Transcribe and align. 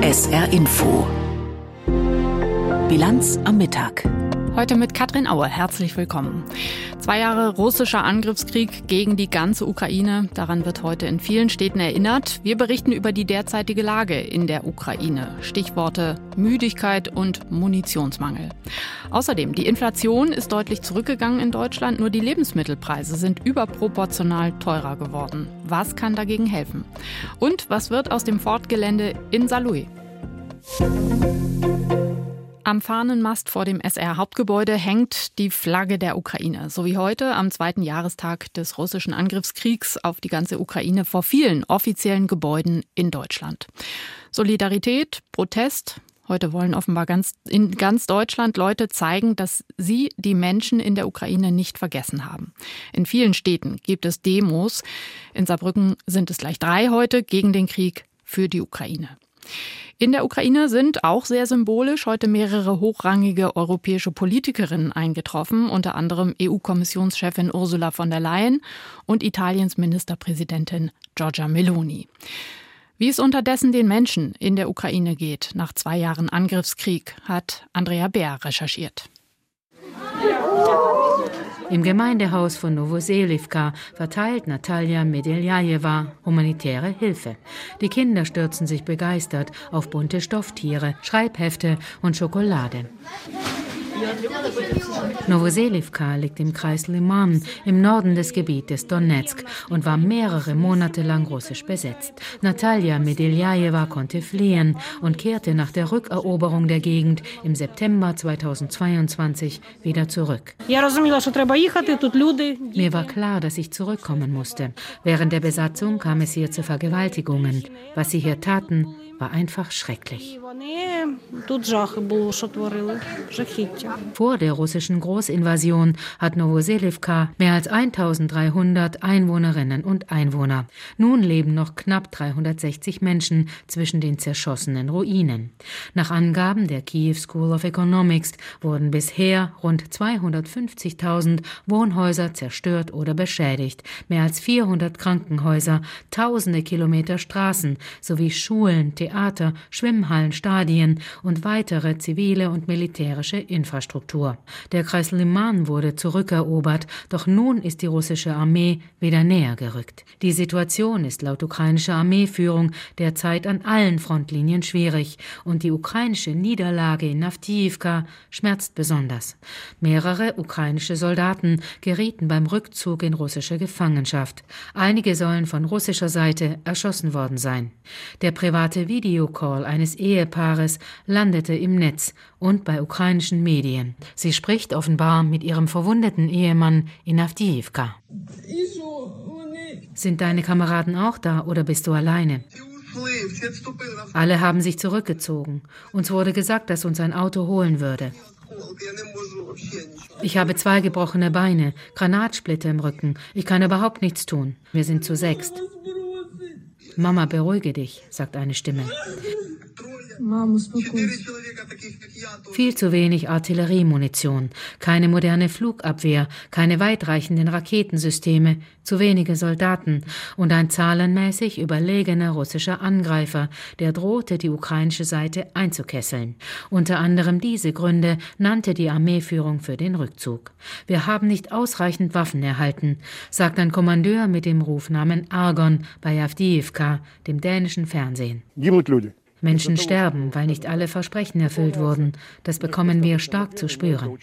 SR 0.00 0.52
Info. 0.52 1.06
Bilanz 2.88 3.38
am 3.44 3.56
Mittag. 3.56 4.23
Heute 4.56 4.76
mit 4.76 4.94
Katrin 4.94 5.26
Auer. 5.26 5.48
Herzlich 5.48 5.96
willkommen. 5.96 6.44
Zwei 7.00 7.18
Jahre 7.18 7.56
russischer 7.56 8.04
Angriffskrieg 8.04 8.86
gegen 8.86 9.16
die 9.16 9.28
ganze 9.28 9.66
Ukraine. 9.66 10.28
Daran 10.32 10.64
wird 10.64 10.84
heute 10.84 11.06
in 11.06 11.18
vielen 11.18 11.48
Städten 11.48 11.80
erinnert. 11.80 12.38
Wir 12.44 12.56
berichten 12.56 12.92
über 12.92 13.10
die 13.10 13.24
derzeitige 13.24 13.82
Lage 13.82 14.20
in 14.20 14.46
der 14.46 14.64
Ukraine. 14.64 15.34
Stichworte 15.40 16.14
Müdigkeit 16.36 17.08
und 17.08 17.50
Munitionsmangel. 17.50 18.50
Außerdem, 19.10 19.56
die 19.56 19.66
Inflation 19.66 20.28
ist 20.28 20.52
deutlich 20.52 20.82
zurückgegangen 20.82 21.40
in 21.40 21.50
Deutschland. 21.50 21.98
Nur 21.98 22.10
die 22.10 22.20
Lebensmittelpreise 22.20 23.16
sind 23.16 23.44
überproportional 23.44 24.52
teurer 24.60 24.94
geworden. 24.94 25.48
Was 25.64 25.96
kann 25.96 26.14
dagegen 26.14 26.46
helfen? 26.46 26.84
Und 27.40 27.68
was 27.70 27.90
wird 27.90 28.12
aus 28.12 28.22
dem 28.22 28.38
Fortgelände 28.38 29.14
in 29.32 29.48
Saarlouis? 29.48 29.86
Am 32.66 32.80
Fahnenmast 32.80 33.50
vor 33.50 33.66
dem 33.66 33.78
SR-Hauptgebäude 33.78 34.74
hängt 34.74 35.38
die 35.38 35.50
Flagge 35.50 35.98
der 35.98 36.16
Ukraine, 36.16 36.70
so 36.70 36.86
wie 36.86 36.96
heute 36.96 37.34
am 37.34 37.50
zweiten 37.50 37.82
Jahrestag 37.82 38.50
des 38.54 38.78
russischen 38.78 39.12
Angriffskriegs 39.12 39.98
auf 39.98 40.18
die 40.18 40.28
ganze 40.28 40.58
Ukraine 40.58 41.04
vor 41.04 41.22
vielen 41.22 41.64
offiziellen 41.64 42.26
Gebäuden 42.26 42.82
in 42.94 43.10
Deutschland. 43.10 43.66
Solidarität, 44.30 45.18
Protest. 45.30 46.00
Heute 46.26 46.54
wollen 46.54 46.74
offenbar 46.74 47.04
ganz, 47.04 47.34
in 47.46 47.72
ganz 47.72 48.06
Deutschland 48.06 48.56
Leute 48.56 48.88
zeigen, 48.88 49.36
dass 49.36 49.62
sie 49.76 50.08
die 50.16 50.34
Menschen 50.34 50.80
in 50.80 50.94
der 50.94 51.06
Ukraine 51.06 51.52
nicht 51.52 51.76
vergessen 51.76 52.24
haben. 52.24 52.54
In 52.94 53.04
vielen 53.04 53.34
Städten 53.34 53.76
gibt 53.82 54.06
es 54.06 54.22
Demos. 54.22 54.82
In 55.34 55.44
Saarbrücken 55.44 55.96
sind 56.06 56.30
es 56.30 56.38
gleich 56.38 56.58
drei 56.58 56.88
heute 56.88 57.22
gegen 57.22 57.52
den 57.52 57.66
Krieg 57.66 58.06
für 58.24 58.48
die 58.48 58.62
Ukraine. 58.62 59.18
In 59.98 60.10
der 60.10 60.24
Ukraine 60.24 60.68
sind 60.68 61.04
auch 61.04 61.24
sehr 61.24 61.46
symbolisch 61.46 62.06
heute 62.06 62.26
mehrere 62.26 62.80
hochrangige 62.80 63.54
europäische 63.54 64.10
Politikerinnen 64.10 64.92
eingetroffen, 64.92 65.70
unter 65.70 65.94
anderem 65.94 66.34
EU-Kommissionschefin 66.42 67.54
Ursula 67.54 67.92
von 67.92 68.10
der 68.10 68.20
Leyen 68.20 68.60
und 69.06 69.22
Italiens 69.22 69.78
Ministerpräsidentin 69.78 70.90
Giorgia 71.14 71.46
Meloni. 71.46 72.08
Wie 72.98 73.08
es 73.08 73.18
unterdessen 73.18 73.72
den 73.72 73.86
Menschen 73.86 74.34
in 74.38 74.56
der 74.56 74.68
Ukraine 74.68 75.16
geht 75.16 75.50
nach 75.54 75.72
zwei 75.72 75.96
Jahren 75.96 76.28
Angriffskrieg, 76.28 77.16
hat 77.24 77.66
Andrea 77.72 78.08
Bär 78.08 78.38
recherchiert. 78.44 79.08
Im 81.70 81.82
Gemeindehaus 81.82 82.56
von 82.56 82.74
Novoselivka 82.74 83.72
verteilt 83.94 84.46
Natalia 84.46 85.04
Medeljajewa 85.04 86.12
humanitäre 86.24 86.94
Hilfe. 86.98 87.36
Die 87.80 87.88
Kinder 87.88 88.24
stürzen 88.24 88.66
sich 88.66 88.84
begeistert 88.84 89.50
auf 89.70 89.88
bunte 89.88 90.20
Stofftiere, 90.20 90.94
Schreibhefte 91.02 91.78
und 92.02 92.16
Schokolade. 92.16 92.86
Novoselivka 95.26 96.16
liegt 96.16 96.40
im 96.40 96.52
Kreis 96.52 96.86
Liman 96.86 97.42
im 97.64 97.80
Norden 97.80 98.14
des 98.14 98.32
Gebietes 98.32 98.86
Donetsk 98.86 99.44
und 99.70 99.84
war 99.84 99.96
mehrere 99.96 100.54
Monate 100.54 101.02
lang 101.02 101.26
russisch 101.26 101.64
besetzt. 101.64 102.12
Natalia 102.42 102.98
Medeljajewa 102.98 103.86
konnte 103.86 104.22
fliehen 104.22 104.76
und 105.00 105.18
kehrte 105.18 105.54
nach 105.54 105.70
der 105.70 105.90
Rückeroberung 105.92 106.68
der 106.68 106.80
Gegend 106.80 107.22
im 107.42 107.54
September 107.54 108.14
2022 108.14 109.60
wieder 109.82 110.08
zurück. 110.08 110.54
Mir 112.74 112.92
war 112.92 113.04
klar, 113.04 113.40
dass 113.40 113.58
ich 113.58 113.70
zurückkommen 113.70 114.32
musste. 114.32 114.72
Während 115.02 115.32
der 115.32 115.40
Besatzung 115.40 115.98
kam 115.98 116.20
es 116.20 116.32
hier 116.32 116.50
zu 116.50 116.62
Vergewaltigungen. 116.62 117.64
Was 117.94 118.10
sie 118.10 118.18
hier 118.18 118.40
taten, 118.40 118.94
war 119.18 119.30
einfach 119.30 119.70
schrecklich. 119.70 120.38
Vor 124.14 124.38
der 124.38 124.52
russischen 124.52 125.00
Großinvasion 125.00 125.96
hat 126.18 126.36
Novoselivka 126.36 127.30
mehr 127.38 127.52
als 127.52 127.68
1300 127.68 129.02
Einwohnerinnen 129.02 129.84
und 129.84 130.10
Einwohner. 130.10 130.66
Nun 130.98 131.22
leben 131.22 131.54
noch 131.54 131.74
knapp 131.74 132.10
360 132.12 133.02
Menschen 133.02 133.48
zwischen 133.66 134.00
den 134.00 134.18
zerschossenen 134.18 134.88
Ruinen. 134.88 135.50
Nach 135.94 136.10
Angaben 136.10 136.66
der 136.66 136.82
Kiew 136.82 137.14
School 137.14 137.52
of 137.52 137.64
Economics 137.64 138.32
wurden 138.60 138.90
bisher 138.90 139.52
rund 139.62 139.84
250.000 139.84 141.42
Wohnhäuser 141.66 142.34
zerstört 142.34 142.92
oder 142.92 143.14
beschädigt, 143.14 143.82
mehr 144.08 144.22
als 144.22 144.40
400 144.40 144.98
Krankenhäuser, 144.98 145.82
tausende 146.10 146.62
Kilometer 146.62 147.18
Straßen 147.18 147.78
sowie 148.00 148.30
Schulen, 148.30 148.94
Theater, 149.04 149.52
Schwimmhallen, 149.68 150.32
Stadien 150.32 151.00
und 151.22 151.44
weitere 151.44 151.98
zivile 151.98 152.48
und 152.48 152.68
militärische 152.68 153.36
Infrastruktur. 153.36 154.38
Der 154.72 154.82
Kreis 154.82 155.10
Liman 155.10 155.68
wurde 155.68 155.94
zurückerobert, 155.94 156.86
doch 157.10 157.26
nun 157.26 157.58
ist 157.58 157.82
die 157.82 157.86
russische 157.86 158.34
Armee 158.34 158.80
wieder 159.00 159.22
näher 159.22 159.56
gerückt. 159.56 160.06
Die 160.22 160.32
Situation 160.32 161.04
ist 161.04 161.20
laut 161.20 161.42
ukrainischer 161.42 161.94
Armeeführung 161.96 162.70
derzeit 162.98 163.46
an 163.46 163.60
allen 163.62 163.98
Frontlinien 163.98 164.62
schwierig 164.62 165.18
und 165.44 165.62
die 165.62 165.70
ukrainische 165.70 166.30
Niederlage 166.30 167.06
in 167.08 167.22
Avdiivka 167.22 168.06
schmerzt 168.30 168.74
besonders. 168.74 169.36
Mehrere 169.80 170.34
ukrainische 170.38 170.96
Soldaten 170.96 171.60
gerieten 171.82 172.28
beim 172.28 172.46
Rückzug 172.46 173.02
in 173.02 173.12
russische 173.12 173.58
Gefangenschaft. 173.58 174.44
Einige 174.72 175.14
sollen 175.14 175.44
von 175.44 175.66
russischer 175.66 176.08
Seite 176.08 176.58
erschossen 176.64 177.12
worden 177.12 177.36
sein. 177.36 177.70
Der 178.22 178.30
private 178.30 178.88
Videocall 178.94 179.64
eines 179.64 179.96
Ehepaares 179.96 180.78
landete 181.04 181.52
im 181.52 181.74
Netz 181.74 182.14
und 182.38 182.62
bei 182.64 182.80
ukrainischen 182.80 183.42
Medien. 183.42 183.96
Sie 184.14 184.32
spricht 184.32 184.72
offenbar 184.72 185.24
mit 185.24 185.42
ihrem 185.42 185.66
verwundeten 185.66 186.28
Ehemann 186.28 186.88
in 187.04 187.18
Avdiivka. 187.18 187.96
Sind 189.94 190.20
deine 190.20 190.42
Kameraden 190.42 190.94
auch 190.94 191.18
da 191.18 191.44
oder 191.44 191.64
bist 191.64 191.88
du 191.88 191.92
alleine? 191.92 192.44
Alle 194.12 194.40
haben 194.40 194.60
sich 194.60 194.78
zurückgezogen. 194.78 195.62
Uns 195.92 196.12
wurde 196.12 196.32
gesagt, 196.32 196.70
dass 196.70 196.84
uns 196.84 197.00
ein 197.00 197.12
Auto 197.12 197.48
holen 197.48 197.80
würde. 197.80 198.12
Ich 200.22 200.36
habe 200.36 200.54
zwei 200.54 200.80
gebrochene 200.80 201.32
Beine, 201.32 201.74
Granatsplitter 201.96 202.70
im 202.70 202.78
Rücken. 202.78 203.14
Ich 203.34 203.44
kann 203.44 203.62
überhaupt 203.62 204.02
nichts 204.02 204.24
tun. 204.26 204.54
Wir 204.72 204.84
sind 204.84 205.04
zu 205.04 205.16
sechst. 205.16 205.60
Mama, 206.96 207.26
beruhige 207.26 207.72
dich, 207.72 208.02
sagt 208.10 208.36
eine 208.36 208.54
Stimme. 208.54 208.84
Viel 212.52 212.74
zu 212.74 212.92
wenig 212.92 213.28
Artilleriemunition, 213.28 214.50
keine 214.78 215.08
moderne 215.08 215.48
Flugabwehr, 215.48 216.28
keine 216.50 216.80
weitreichenden 216.80 217.48
Raketensysteme, 217.48 218.58
zu 218.82 218.98
wenige 218.98 219.34
Soldaten 219.34 220.02
und 220.36 220.52
ein 220.52 220.70
zahlenmäßig 220.70 221.58
überlegener 221.58 222.30
russischer 222.30 222.80
Angreifer, 222.80 223.48
der 223.78 223.92
drohte, 223.92 224.38
die 224.38 224.50
ukrainische 224.50 225.04
Seite 225.04 225.48
einzukesseln. 225.54 226.36
Unter 226.70 226.98
anderem 226.98 227.40
diese 227.40 227.72
Gründe 227.72 228.18
nannte 228.38 228.74
die 228.74 228.90
Armeeführung 228.90 229.60
für 229.60 229.76
den 229.76 229.94
Rückzug. 229.94 230.52
Wir 230.86 231.06
haben 231.06 231.26
nicht 231.26 231.52
ausreichend 231.52 232.14
Waffen 232.14 232.42
erhalten, 232.42 232.98
sagt 233.30 233.58
ein 233.58 233.72
Kommandeur 233.72 234.28
mit 234.28 234.44
dem 234.44 234.60
Rufnamen 234.60 235.30
Argon 235.30 235.86
bei 236.00 236.22
Avdiivka, 236.22 237.00
dem 237.26 237.40
dänischen 237.40 237.86
Fernsehen. 237.86 238.42
Menschen 239.44 239.76
sterben, 239.76 240.34
weil 240.34 240.46
nicht 240.46 240.66
alle 240.66 240.88
Versprechen 240.88 241.40
erfüllt 241.40 241.78
wurden. 241.78 242.12
Das 242.42 242.58
bekommen 242.58 243.02
wir 243.04 243.20
stark 243.20 243.56
zu 243.56 243.68
spüren. 243.68 244.18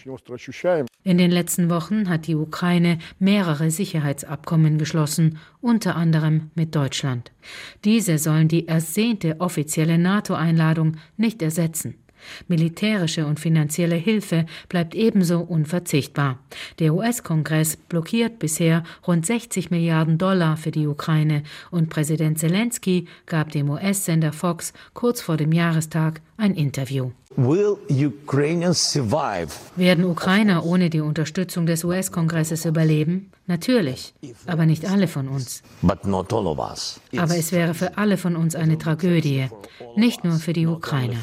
In 1.04 1.18
den 1.18 1.30
letzten 1.30 1.70
Wochen 1.70 2.08
hat 2.08 2.26
die 2.26 2.34
Ukraine 2.34 2.98
mehrere 3.18 3.70
Sicherheitsabkommen 3.70 4.76
geschlossen, 4.76 5.38
unter 5.60 5.96
anderem 5.96 6.50
mit 6.54 6.74
Deutschland. 6.74 7.32
Diese 7.84 8.18
sollen 8.18 8.48
die 8.48 8.68
ersehnte 8.68 9.40
offizielle 9.40 9.96
NATO-Einladung 9.96 10.96
nicht 11.16 11.40
ersetzen. 11.40 12.01
Militärische 12.48 13.26
und 13.26 13.40
finanzielle 13.40 13.96
Hilfe 13.96 14.46
bleibt 14.68 14.94
ebenso 14.94 15.40
unverzichtbar. 15.40 16.38
Der 16.78 16.94
US-Kongress 16.94 17.76
blockiert 17.76 18.38
bisher 18.38 18.84
rund 19.06 19.26
60 19.26 19.70
Milliarden 19.70 20.18
Dollar 20.18 20.56
für 20.56 20.70
die 20.70 20.86
Ukraine 20.86 21.42
und 21.70 21.90
Präsident 21.90 22.38
Zelensky 22.38 23.06
gab 23.26 23.50
dem 23.50 23.70
US-Sender 23.70 24.32
Fox 24.32 24.72
kurz 24.94 25.20
vor 25.20 25.36
dem 25.36 25.52
Jahrestag 25.52 26.20
ein 26.36 26.54
Interview. 26.54 27.10
Werden 29.76 30.04
Ukrainer 30.04 30.64
ohne 30.64 30.90
die 30.90 31.00
Unterstützung 31.00 31.66
des 31.66 31.84
US-Kongresses 31.84 32.64
überleben? 32.66 33.30
Natürlich, 33.46 34.14
aber 34.46 34.66
nicht 34.66 34.84
alle 34.84 35.08
von 35.08 35.28
uns. 35.28 35.62
Aber 35.82 37.36
es 37.36 37.52
wäre 37.52 37.74
für 37.74 37.96
alle 37.96 38.16
von 38.16 38.36
uns 38.36 38.54
eine 38.54 38.78
Tragödie, 38.78 39.48
nicht 39.96 40.24
nur 40.24 40.34
für 40.34 40.52
die 40.52 40.66
Ukrainer. 40.66 41.14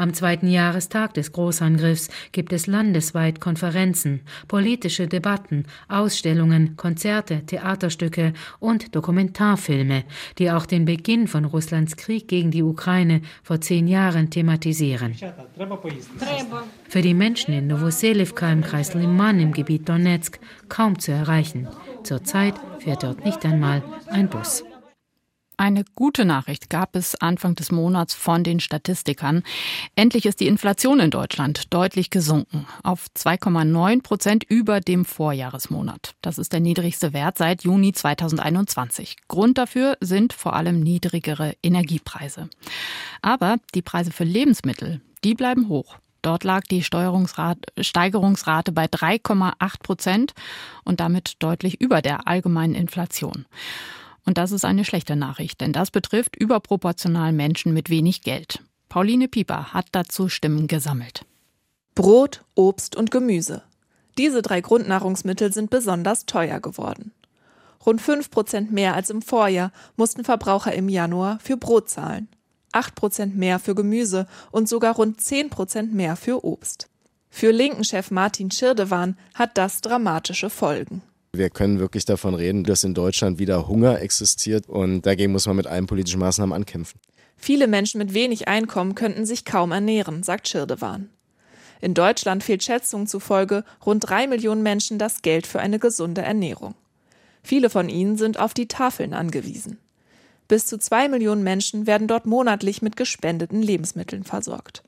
Am 0.00 0.14
zweiten 0.14 0.48
Jahrestag 0.48 1.12
des 1.12 1.30
Großangriffs 1.32 2.08
gibt 2.32 2.54
es 2.54 2.66
landesweit 2.66 3.38
Konferenzen, 3.38 4.22
politische 4.48 5.06
Debatten, 5.08 5.66
Ausstellungen, 5.88 6.74
Konzerte, 6.76 7.44
Theaterstücke 7.44 8.32
und 8.60 8.94
Dokumentarfilme, 8.94 10.04
die 10.38 10.50
auch 10.52 10.64
den 10.64 10.86
Beginn 10.86 11.28
von 11.28 11.44
Russlands 11.44 11.98
Krieg 11.98 12.28
gegen 12.28 12.50
die 12.50 12.62
Ukraine 12.62 13.20
vor 13.42 13.60
zehn 13.60 13.88
Jahren 13.88 14.30
thematisieren. 14.30 15.16
Für 16.88 17.02
die 17.02 17.12
Menschen 17.12 17.52
in 17.52 17.66
Novoselivka 17.66 18.50
im 18.50 18.62
Kreis 18.62 18.94
Liman 18.94 19.38
im 19.38 19.52
Gebiet 19.52 19.86
Donetsk 19.86 20.38
kaum 20.70 20.98
zu 20.98 21.12
erreichen. 21.12 21.68
Zurzeit 22.04 22.54
fährt 22.78 23.02
dort 23.02 23.22
nicht 23.26 23.44
einmal 23.44 23.82
ein 24.06 24.30
Bus. 24.30 24.64
Eine 25.60 25.84
gute 25.94 26.24
Nachricht 26.24 26.70
gab 26.70 26.96
es 26.96 27.14
Anfang 27.16 27.54
des 27.54 27.70
Monats 27.70 28.14
von 28.14 28.42
den 28.42 28.60
Statistikern. 28.60 29.42
Endlich 29.94 30.24
ist 30.24 30.40
die 30.40 30.46
Inflation 30.46 31.00
in 31.00 31.10
Deutschland 31.10 31.74
deutlich 31.74 32.08
gesunken 32.08 32.66
auf 32.82 33.08
2,9 33.14 34.02
Prozent 34.02 34.44
über 34.48 34.80
dem 34.80 35.04
Vorjahresmonat. 35.04 36.14
Das 36.22 36.38
ist 36.38 36.54
der 36.54 36.60
niedrigste 36.60 37.12
Wert 37.12 37.36
seit 37.36 37.62
Juni 37.62 37.92
2021. 37.92 39.18
Grund 39.28 39.58
dafür 39.58 39.98
sind 40.00 40.32
vor 40.32 40.56
allem 40.56 40.80
niedrigere 40.80 41.54
Energiepreise. 41.62 42.48
Aber 43.20 43.58
die 43.74 43.82
Preise 43.82 44.12
für 44.12 44.24
Lebensmittel, 44.24 45.02
die 45.24 45.34
bleiben 45.34 45.68
hoch. 45.68 45.98
Dort 46.22 46.42
lag 46.42 46.62
die 46.70 46.82
Steigerungsrate 46.82 48.72
bei 48.72 48.86
3,8 48.86 49.82
Prozent 49.82 50.32
und 50.84 51.00
damit 51.00 51.34
deutlich 51.40 51.82
über 51.82 52.00
der 52.00 52.26
allgemeinen 52.26 52.74
Inflation. 52.74 53.44
Und 54.24 54.38
das 54.38 54.52
ist 54.52 54.64
eine 54.64 54.84
schlechte 54.84 55.16
Nachricht, 55.16 55.60
denn 55.60 55.72
das 55.72 55.90
betrifft 55.90 56.36
überproportional 56.36 57.32
Menschen 57.32 57.72
mit 57.72 57.90
wenig 57.90 58.22
Geld. 58.22 58.62
Pauline 58.88 59.28
Pieper 59.28 59.72
hat 59.72 59.86
dazu 59.92 60.28
Stimmen 60.28 60.66
gesammelt. 60.66 61.24
Brot, 61.94 62.44
Obst 62.54 62.96
und 62.96 63.10
Gemüse. 63.10 63.62
Diese 64.18 64.42
drei 64.42 64.60
Grundnahrungsmittel 64.60 65.52
sind 65.52 65.70
besonders 65.70 66.26
teuer 66.26 66.60
geworden. 66.60 67.12
Rund 67.84 68.00
5 68.00 68.30
Prozent 68.30 68.72
mehr 68.72 68.94
als 68.94 69.10
im 69.10 69.22
Vorjahr 69.22 69.72
mussten 69.96 70.24
Verbraucher 70.24 70.74
im 70.74 70.88
Januar 70.88 71.38
für 71.40 71.56
Brot 71.56 71.88
zahlen, 71.88 72.28
8 72.72 72.94
Prozent 72.94 73.36
mehr 73.36 73.58
für 73.58 73.74
Gemüse 73.74 74.26
und 74.50 74.68
sogar 74.68 74.94
rund 74.94 75.20
10 75.20 75.50
Prozent 75.50 75.94
mehr 75.94 76.16
für 76.16 76.44
Obst. 76.44 76.88
Für 77.30 77.52
Linken-Chef 77.52 78.10
Martin 78.10 78.50
Schirdewan 78.50 79.16
hat 79.34 79.56
das 79.56 79.80
dramatische 79.80 80.50
Folgen. 80.50 81.02
Wir 81.32 81.48
können 81.48 81.78
wirklich 81.78 82.04
davon 82.04 82.34
reden, 82.34 82.64
dass 82.64 82.82
in 82.82 82.92
Deutschland 82.94 83.38
wieder 83.38 83.68
Hunger 83.68 84.00
existiert 84.00 84.68
und 84.68 85.02
dagegen 85.02 85.32
muss 85.32 85.46
man 85.46 85.56
mit 85.56 85.66
allen 85.66 85.86
politischen 85.86 86.18
Maßnahmen 86.18 86.52
ankämpfen. 86.52 87.00
Viele 87.36 87.68
Menschen 87.68 87.98
mit 87.98 88.14
wenig 88.14 88.48
Einkommen 88.48 88.94
könnten 88.94 89.24
sich 89.24 89.44
kaum 89.44 89.72
ernähren, 89.72 90.22
sagt 90.22 90.48
Schirdewan. 90.48 91.08
In 91.80 91.94
Deutschland 91.94 92.42
fehlt 92.42 92.62
Schätzungen 92.62 93.06
zufolge 93.06 93.64
rund 93.86 94.08
drei 94.08 94.26
Millionen 94.26 94.62
Menschen 94.62 94.98
das 94.98 95.22
Geld 95.22 95.46
für 95.46 95.60
eine 95.60 95.78
gesunde 95.78 96.20
Ernährung. 96.20 96.74
Viele 97.42 97.70
von 97.70 97.88
ihnen 97.88 98.18
sind 98.18 98.38
auf 98.38 98.52
die 98.52 98.68
Tafeln 98.68 99.14
angewiesen. 99.14 99.78
Bis 100.48 100.66
zu 100.66 100.78
zwei 100.78 101.08
Millionen 101.08 101.42
Menschen 101.42 101.86
werden 101.86 102.08
dort 102.08 102.26
monatlich 102.26 102.82
mit 102.82 102.96
gespendeten 102.96 103.62
Lebensmitteln 103.62 104.24
versorgt. 104.24 104.82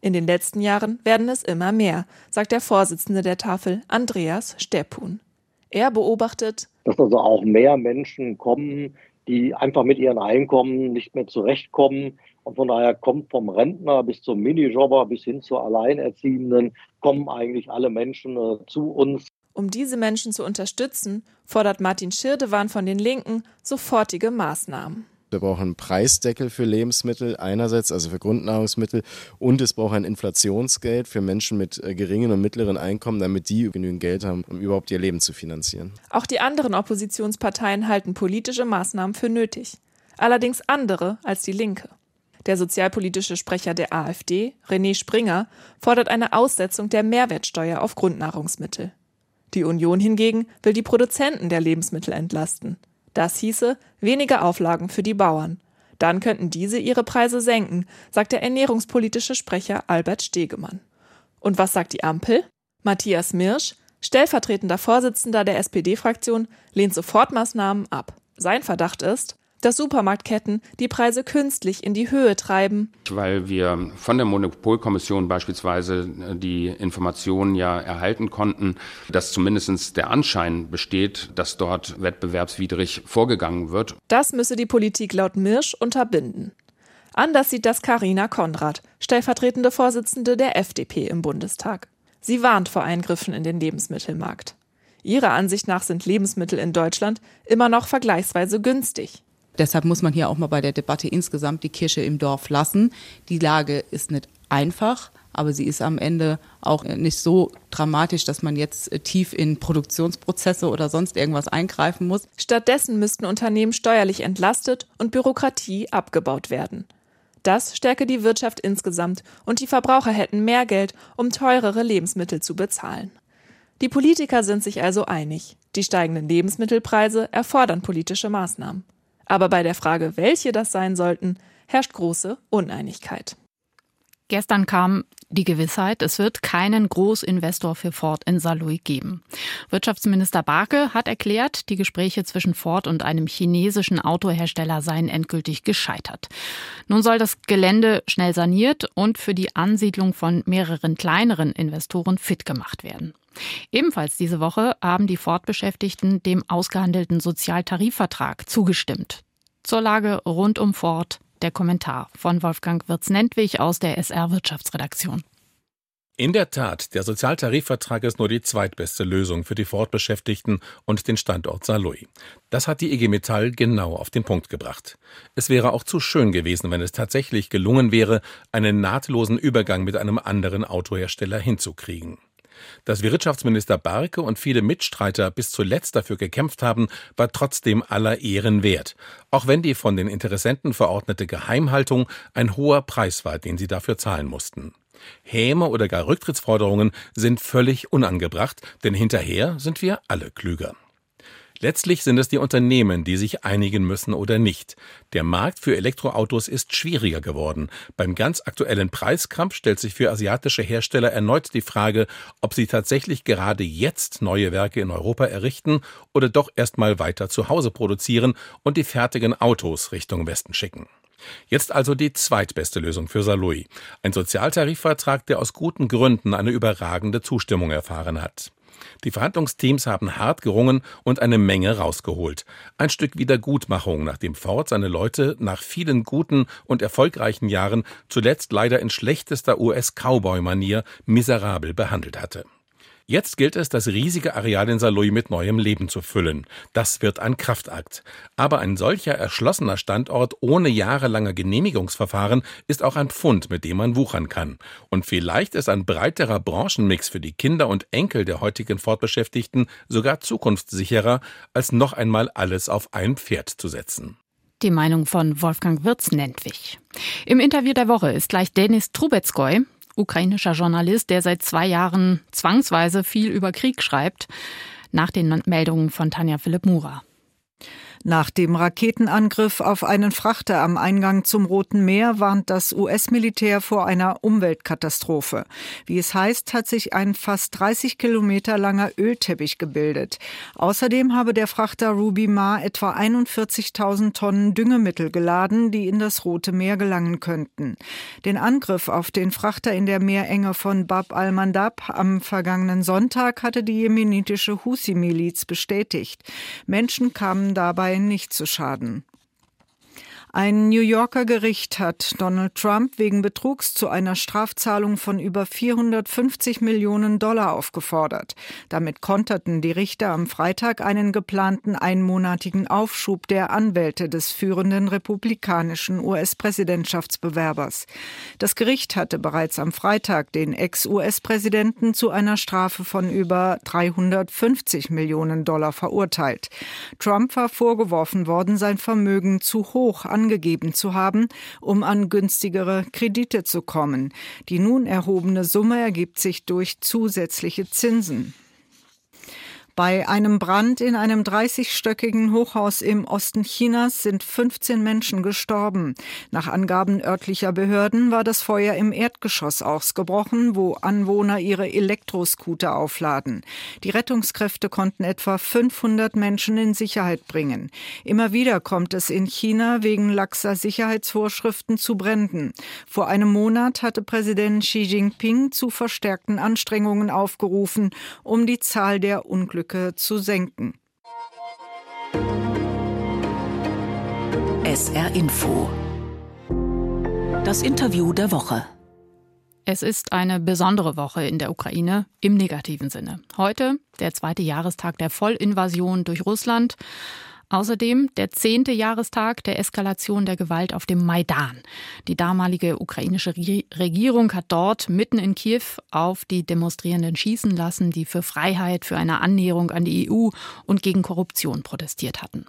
In 0.00 0.12
den 0.14 0.26
letzten 0.26 0.62
Jahren 0.62 0.98
werden 1.04 1.28
es 1.28 1.42
immer 1.42 1.72
mehr, 1.72 2.06
sagt 2.30 2.52
der 2.52 2.60
Vorsitzende 2.62 3.20
der 3.20 3.36
Tafel 3.36 3.82
Andreas 3.88 4.54
Steppun. 4.56 5.20
Er 5.70 5.90
beobachtet, 5.90 6.68
dass 6.84 6.98
also 6.98 7.18
auch 7.18 7.42
mehr 7.42 7.76
Menschen 7.76 8.36
kommen, 8.38 8.96
die 9.28 9.54
einfach 9.54 9.84
mit 9.84 9.98
ihren 9.98 10.18
Einkommen 10.18 10.92
nicht 10.92 11.14
mehr 11.14 11.26
zurechtkommen. 11.26 12.18
Und 12.42 12.56
von 12.56 12.68
daher 12.68 12.94
kommt 12.94 13.30
vom 13.30 13.48
Rentner 13.48 14.02
bis 14.02 14.22
zum 14.22 14.40
Minijobber 14.40 15.06
bis 15.06 15.22
hin 15.24 15.42
zur 15.42 15.64
Alleinerziehenden, 15.64 16.72
kommen 17.00 17.28
eigentlich 17.28 17.70
alle 17.70 17.90
Menschen 17.90 18.36
äh, 18.36 18.56
zu 18.66 18.90
uns. 18.90 19.28
Um 19.52 19.70
diese 19.70 19.96
Menschen 19.96 20.32
zu 20.32 20.44
unterstützen, 20.44 21.22
fordert 21.44 21.80
Martin 21.80 22.12
Schirdewan 22.12 22.68
von 22.68 22.86
den 22.86 22.98
Linken 22.98 23.44
sofortige 23.62 24.30
Maßnahmen. 24.30 25.06
Wir 25.30 25.38
brauchen 25.38 25.62
einen 25.62 25.74
Preisdeckel 25.76 26.50
für 26.50 26.64
Lebensmittel 26.64 27.36
einerseits, 27.36 27.92
also 27.92 28.10
für 28.10 28.18
Grundnahrungsmittel, 28.18 29.02
und 29.38 29.60
es 29.60 29.72
braucht 29.72 29.94
ein 29.94 30.04
Inflationsgeld 30.04 31.06
für 31.06 31.20
Menschen 31.20 31.56
mit 31.56 31.82
äh, 31.82 31.94
geringen 31.94 32.32
und 32.32 32.40
mittleren 32.40 32.76
Einkommen, 32.76 33.20
damit 33.20 33.48
die 33.48 33.70
genügend 33.70 34.00
Geld 34.00 34.24
haben, 34.24 34.44
um 34.48 34.60
überhaupt 34.60 34.90
ihr 34.90 34.98
Leben 34.98 35.20
zu 35.20 35.32
finanzieren. 35.32 35.92
Auch 36.10 36.26
die 36.26 36.40
anderen 36.40 36.74
Oppositionsparteien 36.74 37.86
halten 37.86 38.14
politische 38.14 38.64
Maßnahmen 38.64 39.14
für 39.14 39.28
nötig. 39.28 39.78
Allerdings 40.18 40.62
andere 40.66 41.18
als 41.22 41.42
die 41.42 41.52
Linke. 41.52 41.88
Der 42.46 42.56
sozialpolitische 42.56 43.36
Sprecher 43.36 43.74
der 43.74 43.92
AfD, 43.92 44.54
René 44.68 44.94
Springer, 44.94 45.46
fordert 45.80 46.08
eine 46.08 46.32
Aussetzung 46.32 46.88
der 46.88 47.02
Mehrwertsteuer 47.02 47.80
auf 47.80 47.94
Grundnahrungsmittel. 47.94 48.92
Die 49.54 49.64
Union 49.64 50.00
hingegen 50.00 50.46
will 50.62 50.72
die 50.72 50.82
Produzenten 50.82 51.48
der 51.48 51.60
Lebensmittel 51.60 52.14
entlasten. 52.14 52.78
Das 53.14 53.38
hieße 53.38 53.76
weniger 54.00 54.44
Auflagen 54.44 54.88
für 54.88 55.02
die 55.02 55.14
Bauern. 55.14 55.60
Dann 55.98 56.20
könnten 56.20 56.50
diese 56.50 56.78
ihre 56.78 57.04
Preise 57.04 57.40
senken, 57.40 57.86
sagt 58.10 58.32
der 58.32 58.42
ernährungspolitische 58.42 59.34
Sprecher 59.34 59.84
Albert 59.86 60.22
Stegemann. 60.22 60.80
Und 61.40 61.58
was 61.58 61.72
sagt 61.72 61.92
die 61.92 62.04
Ampel? 62.04 62.44
Matthias 62.82 63.32
Mirsch, 63.32 63.74
stellvertretender 64.00 64.78
Vorsitzender 64.78 65.44
der 65.44 65.58
SPD-Fraktion, 65.58 66.48
lehnt 66.72 66.94
Sofortmaßnahmen 66.94 67.90
ab. 67.90 68.14
Sein 68.36 68.62
Verdacht 68.62 69.02
ist, 69.02 69.36
dass 69.60 69.76
Supermarktketten 69.76 70.62
die 70.78 70.88
Preise 70.88 71.24
künstlich 71.24 71.84
in 71.84 71.94
die 71.94 72.10
Höhe 72.10 72.36
treiben. 72.36 72.92
Weil 73.10 73.48
wir 73.48 73.90
von 73.96 74.16
der 74.16 74.26
Monopolkommission 74.26 75.28
beispielsweise 75.28 76.08
äh, 76.20 76.36
die 76.36 76.66
Informationen 76.66 77.54
ja 77.54 77.78
erhalten 77.78 78.30
konnten, 78.30 78.76
dass 79.10 79.32
zumindest 79.32 79.96
der 79.96 80.10
Anschein 80.10 80.70
besteht, 80.70 81.30
dass 81.34 81.56
dort 81.56 82.00
wettbewerbswidrig 82.00 83.02
vorgegangen 83.06 83.70
wird. 83.70 83.96
Das 84.08 84.32
müsse 84.32 84.56
die 84.56 84.66
Politik 84.66 85.12
laut 85.12 85.36
Mirsch 85.36 85.74
unterbinden. 85.74 86.52
Anders 87.12 87.50
sieht 87.50 87.66
das 87.66 87.82
Karina 87.82 88.28
Konrad, 88.28 88.82
stellvertretende 89.00 89.70
Vorsitzende 89.70 90.36
der 90.36 90.56
FDP 90.56 91.06
im 91.08 91.22
Bundestag. 91.22 91.88
Sie 92.20 92.42
warnt 92.42 92.68
vor 92.68 92.82
Eingriffen 92.82 93.34
in 93.34 93.42
den 93.42 93.58
Lebensmittelmarkt. 93.58 94.54
Ihrer 95.02 95.30
Ansicht 95.30 95.66
nach 95.66 95.82
sind 95.82 96.04
Lebensmittel 96.04 96.58
in 96.58 96.72
Deutschland 96.72 97.20
immer 97.46 97.68
noch 97.68 97.86
vergleichsweise 97.86 98.60
günstig. 98.60 99.22
Deshalb 99.58 99.84
muss 99.84 100.02
man 100.02 100.12
hier 100.12 100.28
auch 100.28 100.38
mal 100.38 100.46
bei 100.46 100.60
der 100.60 100.72
Debatte 100.72 101.08
insgesamt 101.08 101.62
die 101.62 101.68
Kirche 101.68 102.02
im 102.02 102.18
Dorf 102.18 102.48
lassen. 102.48 102.92
Die 103.28 103.38
Lage 103.38 103.84
ist 103.90 104.10
nicht 104.10 104.28
einfach, 104.48 105.10
aber 105.32 105.52
sie 105.52 105.64
ist 105.64 105.82
am 105.82 105.98
Ende 105.98 106.38
auch 106.60 106.84
nicht 106.84 107.18
so 107.18 107.52
dramatisch, 107.70 108.24
dass 108.24 108.42
man 108.42 108.56
jetzt 108.56 108.90
tief 109.04 109.32
in 109.32 109.58
Produktionsprozesse 109.58 110.68
oder 110.68 110.88
sonst 110.88 111.16
irgendwas 111.16 111.48
eingreifen 111.48 112.06
muss. 112.06 112.28
Stattdessen 112.36 112.98
müssten 112.98 113.26
Unternehmen 113.26 113.72
steuerlich 113.72 114.20
entlastet 114.20 114.86
und 114.98 115.12
Bürokratie 115.12 115.92
abgebaut 115.92 116.50
werden. 116.50 116.86
Das 117.42 117.76
stärke 117.76 118.06
die 118.06 118.22
Wirtschaft 118.22 118.60
insgesamt 118.60 119.22
und 119.46 119.60
die 119.60 119.66
Verbraucher 119.66 120.10
hätten 120.10 120.44
mehr 120.44 120.66
Geld, 120.66 120.94
um 121.16 121.30
teurere 121.30 121.82
Lebensmittel 121.82 122.42
zu 122.42 122.54
bezahlen. 122.54 123.10
Die 123.80 123.88
Politiker 123.88 124.42
sind 124.42 124.62
sich 124.62 124.82
also 124.82 125.06
einig. 125.06 125.56
Die 125.74 125.84
steigenden 125.84 126.28
Lebensmittelpreise 126.28 127.32
erfordern 127.32 127.80
politische 127.80 128.28
Maßnahmen. 128.28 128.84
Aber 129.30 129.48
bei 129.48 129.62
der 129.62 129.76
Frage, 129.76 130.16
welche 130.16 130.50
das 130.50 130.72
sein 130.72 130.96
sollten, 130.96 131.36
herrscht 131.68 131.92
große 131.92 132.36
Uneinigkeit. 132.50 133.36
Gestern 134.30 134.64
kam 134.64 135.02
die 135.28 135.42
Gewissheit, 135.42 136.02
es 136.02 136.20
wird 136.20 136.40
keinen 136.40 136.88
Großinvestor 136.88 137.74
für 137.74 137.90
Ford 137.90 138.22
in 138.26 138.38
Saarlouis 138.38 138.78
geben. 138.84 139.24
Wirtschaftsminister 139.70 140.44
Barke 140.44 140.94
hat 140.94 141.08
erklärt, 141.08 141.68
die 141.68 141.74
Gespräche 141.74 142.22
zwischen 142.22 142.54
Ford 142.54 142.86
und 142.86 143.02
einem 143.02 143.26
chinesischen 143.26 143.98
Autohersteller 143.98 144.82
seien 144.82 145.08
endgültig 145.08 145.64
gescheitert. 145.64 146.28
Nun 146.86 147.02
soll 147.02 147.18
das 147.18 147.42
Gelände 147.42 148.04
schnell 148.06 148.32
saniert 148.32 148.86
und 148.94 149.18
für 149.18 149.34
die 149.34 149.56
Ansiedlung 149.56 150.14
von 150.14 150.44
mehreren 150.46 150.94
kleineren 150.94 151.50
Investoren 151.50 152.16
fit 152.16 152.46
gemacht 152.46 152.84
werden. 152.84 153.14
Ebenfalls 153.72 154.16
diese 154.16 154.38
Woche 154.38 154.76
haben 154.80 155.08
die 155.08 155.16
Ford-Beschäftigten 155.16 156.22
dem 156.22 156.44
ausgehandelten 156.46 157.18
Sozialtarifvertrag 157.18 158.48
zugestimmt. 158.48 159.24
Zur 159.64 159.80
Lage 159.80 160.22
rund 160.24 160.60
um 160.60 160.72
Ford 160.72 161.18
der 161.42 161.50
Kommentar 161.50 162.08
von 162.16 162.42
Wolfgang 162.42 162.88
Wirz-Nentwig 162.88 163.60
aus 163.60 163.78
der 163.78 163.98
SR 163.98 164.30
Wirtschaftsredaktion. 164.30 165.22
In 166.20 166.34
der 166.34 166.50
Tat, 166.50 166.94
der 166.94 167.02
Sozialtarifvertrag 167.02 168.04
ist 168.04 168.18
nur 168.18 168.28
die 168.28 168.42
zweitbeste 168.42 169.04
Lösung 169.04 169.44
für 169.44 169.54
die 169.54 169.64
Fortbeschäftigten 169.64 170.60
und 170.84 171.08
den 171.08 171.16
Standort 171.16 171.64
Saarlouis. 171.64 172.06
Das 172.50 172.68
hat 172.68 172.82
die 172.82 172.92
IG 172.92 173.08
Metall 173.08 173.52
genau 173.52 173.94
auf 173.94 174.10
den 174.10 174.22
Punkt 174.22 174.50
gebracht. 174.50 174.98
Es 175.34 175.48
wäre 175.48 175.72
auch 175.72 175.82
zu 175.82 175.98
schön 175.98 176.30
gewesen, 176.30 176.70
wenn 176.70 176.82
es 176.82 176.92
tatsächlich 176.92 177.48
gelungen 177.48 177.90
wäre, 177.90 178.20
einen 178.52 178.82
nahtlosen 178.82 179.38
Übergang 179.38 179.82
mit 179.82 179.96
einem 179.96 180.18
anderen 180.18 180.66
Autohersteller 180.66 181.38
hinzukriegen. 181.38 182.18
Dass 182.84 183.02
Wirtschaftsminister 183.02 183.78
Barke 183.78 184.22
und 184.22 184.38
viele 184.38 184.62
Mitstreiter 184.62 185.30
bis 185.30 185.50
zuletzt 185.50 185.96
dafür 185.96 186.16
gekämpft 186.16 186.62
haben, 186.62 186.88
war 187.16 187.30
trotzdem 187.30 187.82
aller 187.86 188.20
Ehren 188.20 188.62
wert. 188.62 188.96
Auch 189.30 189.46
wenn 189.46 189.62
die 189.62 189.74
von 189.74 189.96
den 189.96 190.08
Interessenten 190.08 190.74
verordnete 190.74 191.26
Geheimhaltung 191.26 192.08
ein 192.34 192.56
hoher 192.56 192.82
Preis 192.82 193.24
war, 193.24 193.38
den 193.38 193.58
sie 193.58 193.66
dafür 193.66 193.98
zahlen 193.98 194.26
mussten. 194.26 194.74
Häme 195.22 195.68
oder 195.68 195.88
gar 195.88 196.06
Rücktrittsforderungen 196.06 196.92
sind 197.14 197.40
völlig 197.40 197.92
unangebracht, 197.92 198.60
denn 198.84 198.94
hinterher 198.94 199.58
sind 199.58 199.82
wir 199.82 200.00
alle 200.08 200.30
klüger. 200.30 200.74
Letztlich 201.62 202.02
sind 202.02 202.16
es 202.16 202.28
die 202.28 202.38
Unternehmen, 202.38 203.04
die 203.04 203.18
sich 203.18 203.44
einigen 203.44 203.84
müssen 203.84 204.14
oder 204.14 204.38
nicht. 204.38 204.76
Der 205.12 205.22
Markt 205.22 205.58
für 205.58 205.76
Elektroautos 205.76 206.48
ist 206.48 206.74
schwieriger 206.74 207.20
geworden. 207.20 207.68
Beim 207.98 208.14
ganz 208.14 208.40
aktuellen 208.46 208.88
Preiskampf 208.88 209.54
stellt 209.54 209.78
sich 209.78 209.92
für 209.92 210.10
asiatische 210.10 210.62
Hersteller 210.62 211.12
erneut 211.12 211.52
die 211.52 211.60
Frage, 211.60 212.06
ob 212.40 212.54
sie 212.54 212.66
tatsächlich 212.66 213.24
gerade 213.24 213.62
jetzt 213.62 214.22
neue 214.22 214.52
Werke 214.52 214.80
in 214.80 214.90
Europa 214.90 215.26
errichten 215.26 215.82
oder 216.14 216.30
doch 216.30 216.48
erstmal 216.56 216.98
weiter 216.98 217.28
zu 217.28 217.50
Hause 217.50 217.70
produzieren 217.70 218.32
und 218.62 218.78
die 218.78 218.84
fertigen 218.84 219.38
Autos 219.38 219.92
Richtung 219.92 220.26
Westen 220.26 220.54
schicken. 220.54 220.88
Jetzt 221.46 221.72
also 221.72 221.94
die 221.94 222.14
zweitbeste 222.14 222.80
Lösung 222.80 223.06
für 223.06 223.22
Saloy. 223.22 223.66
Ein 224.02 224.14
Sozialtarifvertrag, 224.14 225.26
der 225.26 225.38
aus 225.38 225.52
guten 225.52 225.88
Gründen 225.88 226.32
eine 226.32 226.50
überragende 226.50 227.20
Zustimmung 227.20 227.70
erfahren 227.70 228.22
hat. 228.22 228.50
Die 229.04 229.10
Verhandlungsteams 229.10 229.86
haben 229.86 230.16
hart 230.16 230.42
gerungen 230.42 230.82
und 231.04 231.20
eine 231.20 231.38
Menge 231.38 231.76
rausgeholt. 231.78 232.44
Ein 232.78 232.90
Stück 232.90 233.16
Wiedergutmachung, 233.16 234.04
nachdem 234.04 234.34
Ford 234.34 234.68
seine 234.68 234.88
Leute 234.88 235.36
nach 235.38 235.62
vielen 235.62 236.04
guten 236.04 236.46
und 236.64 236.82
erfolgreichen 236.82 237.48
Jahren 237.48 237.84
zuletzt 238.08 238.52
leider 238.52 238.80
in 238.80 238.90
schlechtester 238.90 239.60
US-Cowboy-Manier 239.60 240.84
miserabel 241.06 241.74
behandelt 241.74 242.20
hatte. 242.20 242.44
Jetzt 243.10 243.36
gilt 243.36 243.56
es, 243.56 243.68
das 243.68 243.88
riesige 243.88 244.36
Areal 244.36 244.68
in 244.68 244.78
Saloy 244.78 245.10
mit 245.10 245.30
neuem 245.30 245.58
Leben 245.58 245.88
zu 245.88 246.00
füllen. 246.00 246.46
Das 246.72 247.02
wird 247.02 247.18
ein 247.18 247.36
Kraftakt. 247.36 248.04
Aber 248.36 248.60
ein 248.60 248.76
solcher 248.76 249.14
erschlossener 249.14 249.76
Standort 249.76 250.34
ohne 250.38 250.68
jahrelange 250.68 251.34
Genehmigungsverfahren 251.34 252.42
ist 252.68 252.84
auch 252.84 252.94
ein 252.94 253.10
Pfund, 253.10 253.50
mit 253.50 253.64
dem 253.64 253.78
man 253.78 253.96
wuchern 253.96 254.28
kann. 254.28 254.60
Und 254.90 255.06
vielleicht 255.06 255.56
ist 255.56 255.68
ein 255.68 255.84
breiterer 255.84 256.38
Branchenmix 256.38 257.08
für 257.08 257.18
die 257.18 257.32
Kinder 257.32 257.66
und 257.66 257.88
Enkel 257.90 258.24
der 258.24 258.40
heutigen 258.40 258.78
Fortbeschäftigten 258.78 259.66
sogar 259.88 260.20
zukunftssicherer, 260.20 261.20
als 261.52 261.72
noch 261.72 261.92
einmal 261.92 262.30
alles 262.34 262.68
auf 262.68 262.94
ein 262.94 263.16
Pferd 263.16 263.48
zu 263.48 263.66
setzen. 263.66 264.18
Die 264.62 264.70
Meinung 264.70 265.04
von 265.04 265.42
Wolfgang 265.42 265.82
Wirz-Nentwich. 265.82 266.78
Im 267.26 267.40
Interview 267.40 267.72
der 267.72 267.88
Woche 267.88 268.12
ist 268.12 268.28
gleich 268.28 268.52
Denis 268.52 268.92
Trubetskoy, 268.92 269.62
ukrainischer 270.00 270.52
Journalist, 270.52 271.10
der 271.10 271.22
seit 271.22 271.42
zwei 271.42 271.66
Jahren 271.66 272.20
zwangsweise 272.32 273.04
viel 273.04 273.30
über 273.30 273.52
Krieg 273.52 273.82
schreibt, 273.82 274.26
nach 274.92 275.10
den 275.10 275.42
Meldungen 275.46 275.90
von 275.90 276.10
Tanja 276.10 276.38
Philipp 276.38 276.66
Mura. 276.66 277.02
Nach 278.02 278.30
dem 278.30 278.56
Raketenangriff 278.56 279.60
auf 279.60 279.84
einen 279.84 280.10
Frachter 280.10 280.62
am 280.62 280.78
Eingang 280.78 281.24
zum 281.24 281.44
Roten 281.44 281.84
Meer 281.84 282.18
warnt 282.18 282.48
das 282.48 282.72
US-Militär 282.72 283.60
vor 283.60 283.86
einer 283.86 284.24
Umweltkatastrophe. 284.24 285.44
Wie 285.84 285.98
es 285.98 286.14
heißt, 286.14 286.54
hat 286.54 286.66
sich 286.66 286.94
ein 286.94 287.12
fast 287.12 287.60
30 287.60 287.98
Kilometer 287.98 288.56
langer 288.56 288.90
Ölteppich 288.96 289.58
gebildet. 289.58 290.18
Außerdem 290.54 291.14
habe 291.14 291.34
der 291.34 291.46
Frachter 291.46 291.90
Ruby 291.90 292.26
Ma 292.26 292.62
etwa 292.62 292.92
41.000 292.92 294.14
Tonnen 294.14 294.54
Düngemittel 294.54 295.10
geladen, 295.10 295.70
die 295.70 295.86
in 295.86 295.98
das 295.98 296.24
Rote 296.24 296.52
Meer 296.52 296.78
gelangen 296.78 297.20
könnten. 297.20 297.76
Den 298.24 298.38
Angriff 298.38 298.88
auf 298.88 299.10
den 299.10 299.30
Frachter 299.30 299.74
in 299.74 299.84
der 299.84 300.00
Meerenge 300.00 300.54
von 300.54 300.86
Bab 300.86 301.14
al-Mandab 301.14 301.90
am 301.90 302.22
vergangenen 302.22 302.82
Sonntag 302.82 303.42
hatte 303.42 303.62
die 303.62 303.74
jemenitische 303.74 304.64
Husi-Miliz 304.64 305.44
bestätigt. 305.44 306.24
Menschen 306.66 307.12
kamen 307.12 307.52
dabei 307.52 307.89
dabei 307.90 307.98
nicht 307.98 308.32
zu 308.32 308.46
schaden. 308.46 309.04
Ein 310.32 310.68
New 310.68 310.80
Yorker 310.80 311.24
Gericht 311.24 311.80
hat 311.80 312.14
Donald 312.18 312.54
Trump 312.54 312.98
wegen 312.98 313.20
Betrugs 313.20 313.74
zu 313.74 313.88
einer 313.88 314.14
Strafzahlung 314.14 314.96
von 314.96 315.18
über 315.18 315.44
450 315.44 316.60
Millionen 316.60 317.18
Dollar 317.18 317.52
aufgefordert. 317.52 318.36
Damit 318.68 319.00
konterten 319.00 319.60
die 319.60 319.72
Richter 319.72 320.10
am 320.10 320.28
Freitag 320.28 320.82
einen 320.82 321.10
geplanten 321.10 321.74
einmonatigen 321.74 322.68
Aufschub 322.68 323.26
der 323.26 323.50
Anwälte 323.50 324.08
des 324.08 324.30
führenden 324.30 324.86
republikanischen 324.86 325.98
US-Präsidentschaftsbewerbers. 325.98 327.86
Das 328.38 328.54
Gericht 328.54 328.94
hatte 328.94 329.18
bereits 329.18 329.58
am 329.58 329.72
Freitag 329.72 330.30
den 330.30 330.52
Ex-US-Präsidenten 330.52 331.92
zu 331.92 332.10
einer 332.10 332.36
Strafe 332.36 332.84
von 332.84 333.10
über 333.10 333.58
350 333.64 334.90
Millionen 334.90 335.44
Dollar 335.44 335.72
verurteilt. 335.72 336.50
Trump 337.00 337.34
war 337.34 337.48
vorgeworfen 337.48 338.28
worden, 338.28 338.58
sein 338.58 338.78
Vermögen 338.78 339.40
zu 339.40 339.64
hoch 339.74 340.04
an 340.04 340.19
angegeben 340.20 340.74
zu 340.74 340.92
haben, 340.92 341.28
um 341.60 341.82
an 341.82 342.08
günstigere 342.08 342.84
Kredite 342.92 343.42
zu 343.44 343.62
kommen. 343.62 344.12
Die 344.48 344.58
nun 344.58 344.86
erhobene 344.86 345.44
Summe 345.44 345.80
ergibt 345.80 346.18
sich 346.18 346.44
durch 346.44 346.80
zusätzliche 346.80 347.68
Zinsen. 347.68 348.34
Bei 349.76 350.08
einem 350.08 350.38
Brand 350.38 350.80
in 350.80 350.96
einem 350.96 351.22
30-stöckigen 351.22 352.32
Hochhaus 352.32 352.82
im 352.82 353.04
Osten 353.04 353.44
Chinas 353.44 354.02
sind 354.02 354.22
15 354.22 354.82
Menschen 354.82 355.22
gestorben. 355.22 355.94
Nach 356.30 356.48
Angaben 356.48 357.00
örtlicher 357.02 357.52
Behörden 357.52 358.10
war 358.10 358.24
das 358.24 358.42
Feuer 358.42 358.74
im 358.74 358.92
Erdgeschoss 358.92 359.62
ausgebrochen, 359.62 360.56
wo 360.56 360.74
Anwohner 360.74 361.38
ihre 361.38 361.72
Elektroscooter 361.72 362.74
aufladen. 362.74 363.42
Die 363.84 363.90
Rettungskräfte 363.90 364.68
konnten 364.68 365.04
etwa 365.04 365.38
500 365.38 366.16
Menschen 366.16 366.58
in 366.58 366.74
Sicherheit 366.74 367.26
bringen. 367.28 367.70
Immer 368.04 368.32
wieder 368.32 368.60
kommt 368.60 368.92
es 368.92 369.08
in 369.08 369.26
China 369.26 369.82
wegen 369.82 370.10
laxer 370.10 370.56
Sicherheitsvorschriften 370.56 371.78
zu 371.78 371.96
Bränden. 371.96 372.52
Vor 372.86 373.08
einem 373.08 373.32
Monat 373.32 373.82
hatte 373.82 374.02
Präsident 374.02 374.64
Xi 374.64 374.82
Jinping 374.82 375.52
zu 375.52 375.70
verstärkten 375.70 376.38
Anstrengungen 376.38 377.10
aufgerufen, 377.10 377.90
um 378.22 378.46
die 378.46 378.58
Zahl 378.58 378.98
der 379.00 379.26
Unglücke 379.26 379.59
Stücke 379.60 379.94
zu 379.94 380.16
senken. 380.16 380.72
SR 384.64 385.14
Info. 385.14 385.68
Das 387.44 387.60
Interview 387.60 388.14
der 388.14 388.32
Woche. 388.32 388.64
Es 389.66 389.82
ist 389.82 390.14
eine 390.14 390.40
besondere 390.40 390.96
Woche 390.96 391.26
in 391.26 391.38
der 391.38 391.50
Ukraine 391.50 392.06
im 392.22 392.38
negativen 392.38 392.88
Sinne. 392.88 393.20
Heute 393.36 393.76
der 393.98 394.14
zweite 394.14 394.40
Jahrestag 394.40 394.96
der 394.96 395.10
Vollinvasion 395.10 396.04
durch 396.04 396.24
Russland. 396.24 396.76
Außerdem 397.50 398.10
der 398.16 398.30
zehnte 398.30 398.70
Jahrestag 398.70 399.42
der 399.44 399.58
Eskalation 399.58 400.24
der 400.24 400.36
Gewalt 400.36 400.72
auf 400.72 400.86
dem 400.86 401.04
Maidan. 401.04 401.60
Die 402.06 402.16
damalige 402.16 402.80
ukrainische 402.80 403.34
Regierung 403.36 404.32
hat 404.32 404.46
dort 404.48 404.88
mitten 404.88 405.18
in 405.18 405.34
Kiew 405.34 405.62
auf 405.90 406.24
die 406.24 406.44
Demonstrierenden 406.44 407.16
schießen 407.16 407.50
lassen, 407.50 407.90
die 407.90 408.04
für 408.04 408.22
Freiheit, 408.22 408.84
für 408.84 408.96
eine 408.96 409.20
Annäherung 409.20 409.72
an 409.72 409.84
die 409.84 410.08
EU 410.08 410.28
und 410.64 410.82
gegen 410.82 411.02
Korruption 411.02 411.62
protestiert 411.62 412.22
hatten. 412.22 412.46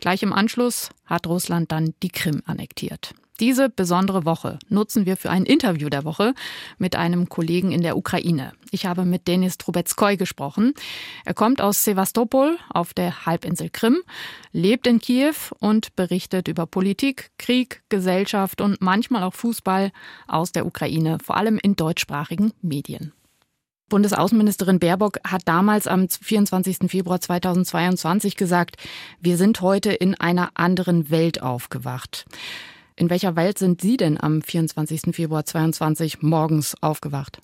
Gleich 0.00 0.22
im 0.22 0.32
Anschluss 0.32 0.90
hat 1.06 1.26
Russland 1.26 1.72
dann 1.72 1.94
die 2.02 2.10
Krim 2.10 2.42
annektiert. 2.46 3.14
Diese 3.38 3.68
besondere 3.68 4.24
Woche 4.24 4.58
nutzen 4.68 5.04
wir 5.04 5.18
für 5.18 5.28
ein 5.28 5.44
Interview 5.44 5.90
der 5.90 6.04
Woche 6.04 6.32
mit 6.78 6.96
einem 6.96 7.28
Kollegen 7.28 7.70
in 7.70 7.82
der 7.82 7.98
Ukraine. 7.98 8.52
Ich 8.70 8.86
habe 8.86 9.04
mit 9.04 9.28
Denis 9.28 9.58
Trubetskoy 9.58 10.16
gesprochen. 10.16 10.72
Er 11.26 11.34
kommt 11.34 11.60
aus 11.60 11.84
Sevastopol 11.84 12.56
auf 12.70 12.94
der 12.94 13.26
Halbinsel 13.26 13.68
Krim, 13.68 13.98
lebt 14.52 14.86
in 14.86 15.00
Kiew 15.00 15.34
und 15.58 15.94
berichtet 15.96 16.48
über 16.48 16.66
Politik, 16.66 17.30
Krieg, 17.38 17.82
Gesellschaft 17.90 18.62
und 18.62 18.80
manchmal 18.80 19.22
auch 19.22 19.34
Fußball 19.34 19.92
aus 20.26 20.52
der 20.52 20.64
Ukraine, 20.64 21.18
vor 21.22 21.36
allem 21.36 21.58
in 21.58 21.76
deutschsprachigen 21.76 22.52
Medien. 22.62 23.12
Bundesaußenministerin 23.88 24.80
Baerbock 24.80 25.18
hat 25.24 25.42
damals 25.44 25.86
am 25.86 26.08
24. 26.08 26.90
Februar 26.90 27.20
2022 27.20 28.34
gesagt, 28.34 28.76
wir 29.20 29.36
sind 29.36 29.60
heute 29.60 29.92
in 29.92 30.14
einer 30.14 30.50
anderen 30.54 31.10
Welt 31.10 31.40
aufgewacht. 31.40 32.24
In 32.98 33.10
welcher 33.10 33.36
Welt 33.36 33.58
sind 33.58 33.82
Sie 33.82 33.98
denn 33.98 34.18
am 34.18 34.40
24. 34.40 35.14
Februar 35.14 35.44
22 35.44 36.22
morgens 36.22 36.74
aufgewacht? 36.82 37.38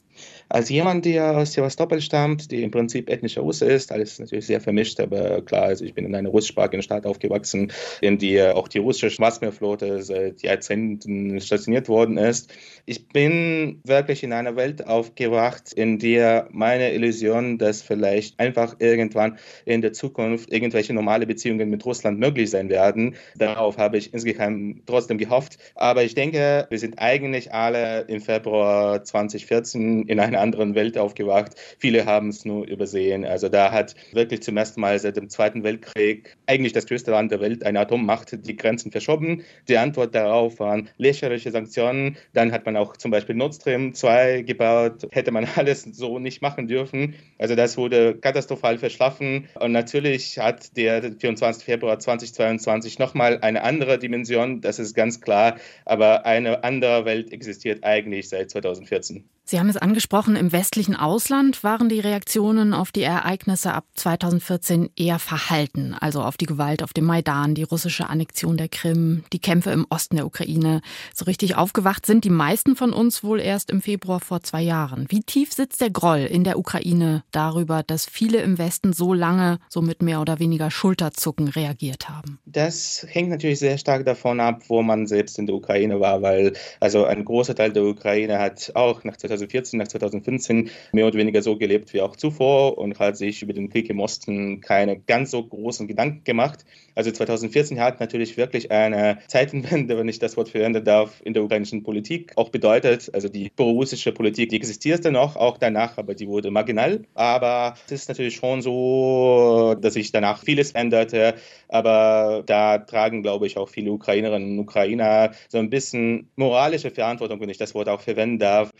Als 0.48 0.68
jemand, 0.68 1.04
der 1.04 1.36
aus 1.36 1.54
Sevastopol 1.54 2.00
stammt, 2.00 2.50
die 2.50 2.62
im 2.62 2.70
Prinzip 2.70 3.08
ethnischer 3.08 3.40
Russe 3.40 3.66
ist, 3.66 3.90
alles 3.92 4.18
natürlich 4.18 4.46
sehr 4.46 4.60
vermischt, 4.60 5.00
aber 5.00 5.42
klar, 5.42 5.64
also 5.64 5.84
ich 5.84 5.94
bin 5.94 6.04
in 6.04 6.14
einer 6.14 6.28
russischsprachigen 6.28 6.82
Stadt 6.82 7.06
aufgewachsen, 7.06 7.72
in 8.00 8.18
der 8.18 8.56
auch 8.56 8.68
die 8.68 8.78
russische 8.78 9.10
Schwarzmeerflotte 9.10 10.02
seit 10.02 10.42
Jahrzehnten 10.42 11.40
stationiert 11.40 11.88
worden 11.88 12.18
ist. 12.18 12.52
Ich 12.84 13.08
bin 13.08 13.80
wirklich 13.84 14.22
in 14.22 14.32
einer 14.32 14.56
Welt 14.56 14.86
aufgewacht, 14.86 15.72
in 15.72 15.98
der 15.98 16.48
meine 16.50 16.92
Illusion, 16.92 17.58
dass 17.58 17.80
vielleicht 17.80 18.38
einfach 18.38 18.76
irgendwann 18.78 19.38
in 19.64 19.80
der 19.80 19.92
Zukunft 19.92 20.52
irgendwelche 20.52 20.92
normale 20.92 21.26
Beziehungen 21.26 21.70
mit 21.70 21.84
Russland 21.86 22.18
möglich 22.18 22.50
sein 22.50 22.68
werden, 22.68 23.16
darauf 23.36 23.78
habe 23.78 23.96
ich 23.96 24.12
insgeheim 24.12 24.82
trotzdem 24.86 25.18
gehofft. 25.18 25.58
Aber 25.74 26.02
ich 26.02 26.14
denke, 26.14 26.66
wir 26.68 26.78
sind 26.78 26.98
eigentlich 26.98 27.52
alle 27.52 28.02
im 28.02 28.20
Februar 28.20 29.02
2014 29.02 30.01
In 30.06 30.20
einer 30.20 30.40
anderen 30.40 30.74
Welt 30.74 30.98
aufgewacht. 30.98 31.52
Viele 31.78 32.06
haben 32.06 32.28
es 32.28 32.44
nur 32.44 32.66
übersehen. 32.66 33.24
Also 33.24 33.48
da 33.48 33.72
hat 33.72 33.94
wirklich 34.12 34.42
zum 34.42 34.56
ersten 34.56 34.80
Mal 34.80 34.98
seit 34.98 35.16
dem 35.16 35.28
Zweiten 35.28 35.62
Weltkrieg 35.62 36.36
eigentlich 36.46 36.72
das 36.72 36.86
größte 36.86 37.10
Land 37.10 37.32
der 37.32 37.40
Welt, 37.40 37.64
eine 37.64 37.80
Atommacht, 37.80 38.46
die 38.46 38.56
Grenzen 38.56 38.90
verschoben. 38.90 39.42
Die 39.68 39.76
Antwort 39.76 40.14
darauf 40.14 40.58
waren 40.60 40.88
lächerliche 40.98 41.50
Sanktionen. 41.50 42.16
Dann 42.32 42.52
hat 42.52 42.66
man 42.66 42.76
auch 42.76 42.96
zum 42.96 43.10
Beispiel 43.10 43.34
Nord 43.34 43.54
Stream 43.54 43.94
2 43.94 44.42
gebaut. 44.42 45.06
Hätte 45.10 45.30
man 45.30 45.46
alles 45.56 45.82
so 45.82 46.18
nicht 46.18 46.42
machen 46.42 46.68
dürfen. 46.68 47.14
Also 47.38 47.54
das 47.54 47.76
wurde 47.76 48.16
katastrophal 48.16 48.78
verschlafen. 48.78 49.48
Und 49.58 49.72
natürlich 49.72 50.38
hat 50.38 50.76
der 50.76 51.02
24. 51.02 51.64
Februar 51.64 51.98
2022 51.98 52.98
nochmal 52.98 53.38
eine 53.40 53.62
andere 53.62 53.98
Dimension. 53.98 54.60
Das 54.60 54.78
ist 54.78 54.94
ganz 54.94 55.20
klar. 55.20 55.56
Aber 55.84 56.26
eine 56.26 56.64
andere 56.64 57.04
Welt 57.04 57.32
existiert 57.32 57.84
eigentlich 57.84 58.28
seit 58.28 58.50
2014. 58.50 59.24
Sie 59.44 59.58
haben 59.58 59.68
es 59.68 59.76
angesprochen, 59.76 60.36
im 60.36 60.52
westlichen 60.52 60.94
Ausland 60.94 61.64
waren 61.64 61.88
die 61.88 61.98
Reaktionen 62.00 62.72
auf 62.72 62.92
die 62.92 63.02
Ereignisse 63.02 63.74
ab 63.74 63.84
2014 63.96 64.90
eher 64.96 65.18
verhalten, 65.18 65.94
also 65.98 66.22
auf 66.22 66.36
die 66.36 66.46
Gewalt 66.46 66.82
auf 66.82 66.92
dem 66.92 67.04
Maidan, 67.04 67.54
die 67.54 67.64
russische 67.64 68.08
Annexion 68.08 68.56
der 68.56 68.68
Krim, 68.68 69.24
die 69.32 69.40
Kämpfe 69.40 69.70
im 69.70 69.84
Osten 69.90 70.16
der 70.16 70.26
Ukraine. 70.26 70.80
So 71.12 71.24
richtig 71.24 71.56
aufgewacht 71.56 72.06
sind 72.06 72.24
die 72.24 72.30
meisten 72.30 72.76
von 72.76 72.92
uns 72.92 73.24
wohl 73.24 73.40
erst 73.40 73.70
im 73.70 73.82
Februar 73.82 74.20
vor 74.20 74.42
zwei 74.42 74.62
Jahren. 74.62 75.06
Wie 75.08 75.22
tief 75.22 75.52
sitzt 75.52 75.80
der 75.80 75.90
Groll 75.90 76.20
in 76.20 76.44
der 76.44 76.58
Ukraine 76.58 77.24
darüber, 77.32 77.82
dass 77.82 78.06
viele 78.06 78.38
im 78.42 78.58
Westen 78.58 78.92
so 78.92 79.12
lange 79.12 79.58
so 79.68 79.82
mit 79.82 80.02
mehr 80.02 80.20
oder 80.20 80.38
weniger 80.38 80.70
Schulterzucken 80.70 81.48
reagiert 81.48 82.08
haben? 82.08 82.38
Das 82.46 83.04
hängt 83.08 83.30
natürlich 83.30 83.58
sehr 83.58 83.76
stark 83.76 84.06
davon 84.06 84.38
ab, 84.38 84.62
wo 84.68 84.82
man 84.82 85.06
selbst 85.08 85.38
in 85.38 85.46
der 85.46 85.56
Ukraine 85.56 85.98
war, 86.00 86.22
weil 86.22 86.52
also 86.78 87.04
ein 87.04 87.24
großer 87.24 87.56
Teil 87.56 87.72
der 87.72 87.84
Ukraine 87.84 88.38
hat 88.38 88.70
auch 88.74 89.02
nach 89.04 89.16
2014, 89.16 89.31
nach 89.78 89.88
2015 89.88 90.70
mehr 90.92 91.06
oder 91.06 91.18
weniger 91.18 91.42
so 91.42 91.56
gelebt 91.56 91.92
wie 91.92 92.00
auch 92.00 92.16
zuvor 92.16 92.78
und 92.78 92.98
hat 92.98 93.16
sich 93.16 93.42
über 93.42 93.52
den 93.52 93.70
Krieg 93.70 93.88
im 93.90 94.00
Osten 94.00 94.60
keine 94.60 94.98
ganz 94.98 95.30
so 95.30 95.42
großen 95.44 95.86
Gedanken 95.88 96.24
gemacht. 96.24 96.64
Also 96.94 97.10
2014 97.10 97.80
hat 97.80 98.00
natürlich 98.00 98.36
wirklich 98.36 98.70
eine 98.70 99.18
Zeitenwende, 99.28 99.96
wenn 99.96 100.08
ich 100.08 100.18
das 100.18 100.36
Wort 100.36 100.50
verwenden 100.50 100.84
darf, 100.84 101.22
in 101.24 101.32
der 101.32 101.42
ukrainischen 101.42 101.82
Politik 101.82 102.32
auch 102.36 102.50
bedeutet. 102.50 103.10
Also 103.14 103.28
die 103.28 103.50
pro-russische 103.50 104.12
Politik, 104.12 104.50
die 104.50 104.56
existierte 104.56 105.10
noch, 105.10 105.36
auch 105.36 105.58
danach, 105.58 105.98
aber 105.98 106.14
die 106.14 106.28
wurde 106.28 106.50
marginal. 106.50 107.04
Aber 107.14 107.74
es 107.86 107.92
ist 107.92 108.08
natürlich 108.08 108.36
schon 108.36 108.62
so, 108.62 109.74
dass 109.80 109.94
sich 109.94 110.12
danach 110.12 110.42
vieles 110.42 110.72
änderte. 110.72 111.34
Aber 111.68 112.42
da 112.46 112.78
tragen, 112.78 113.22
glaube 113.22 113.46
ich, 113.46 113.56
auch 113.56 113.68
viele 113.68 113.92
Ukrainerinnen 113.92 114.52
und 114.52 114.58
Ukrainer 114.58 115.32
so 115.48 115.58
ein 115.58 115.70
bisschen 115.70 116.30
moralische 116.36 116.90
Verantwortung, 116.90 117.40
wenn 117.40 117.48
ich 117.48 117.58
das 117.58 117.74
Wort 117.74 117.88
auch 117.88 118.00
verwenden 118.00 118.38
darf. 118.38 118.70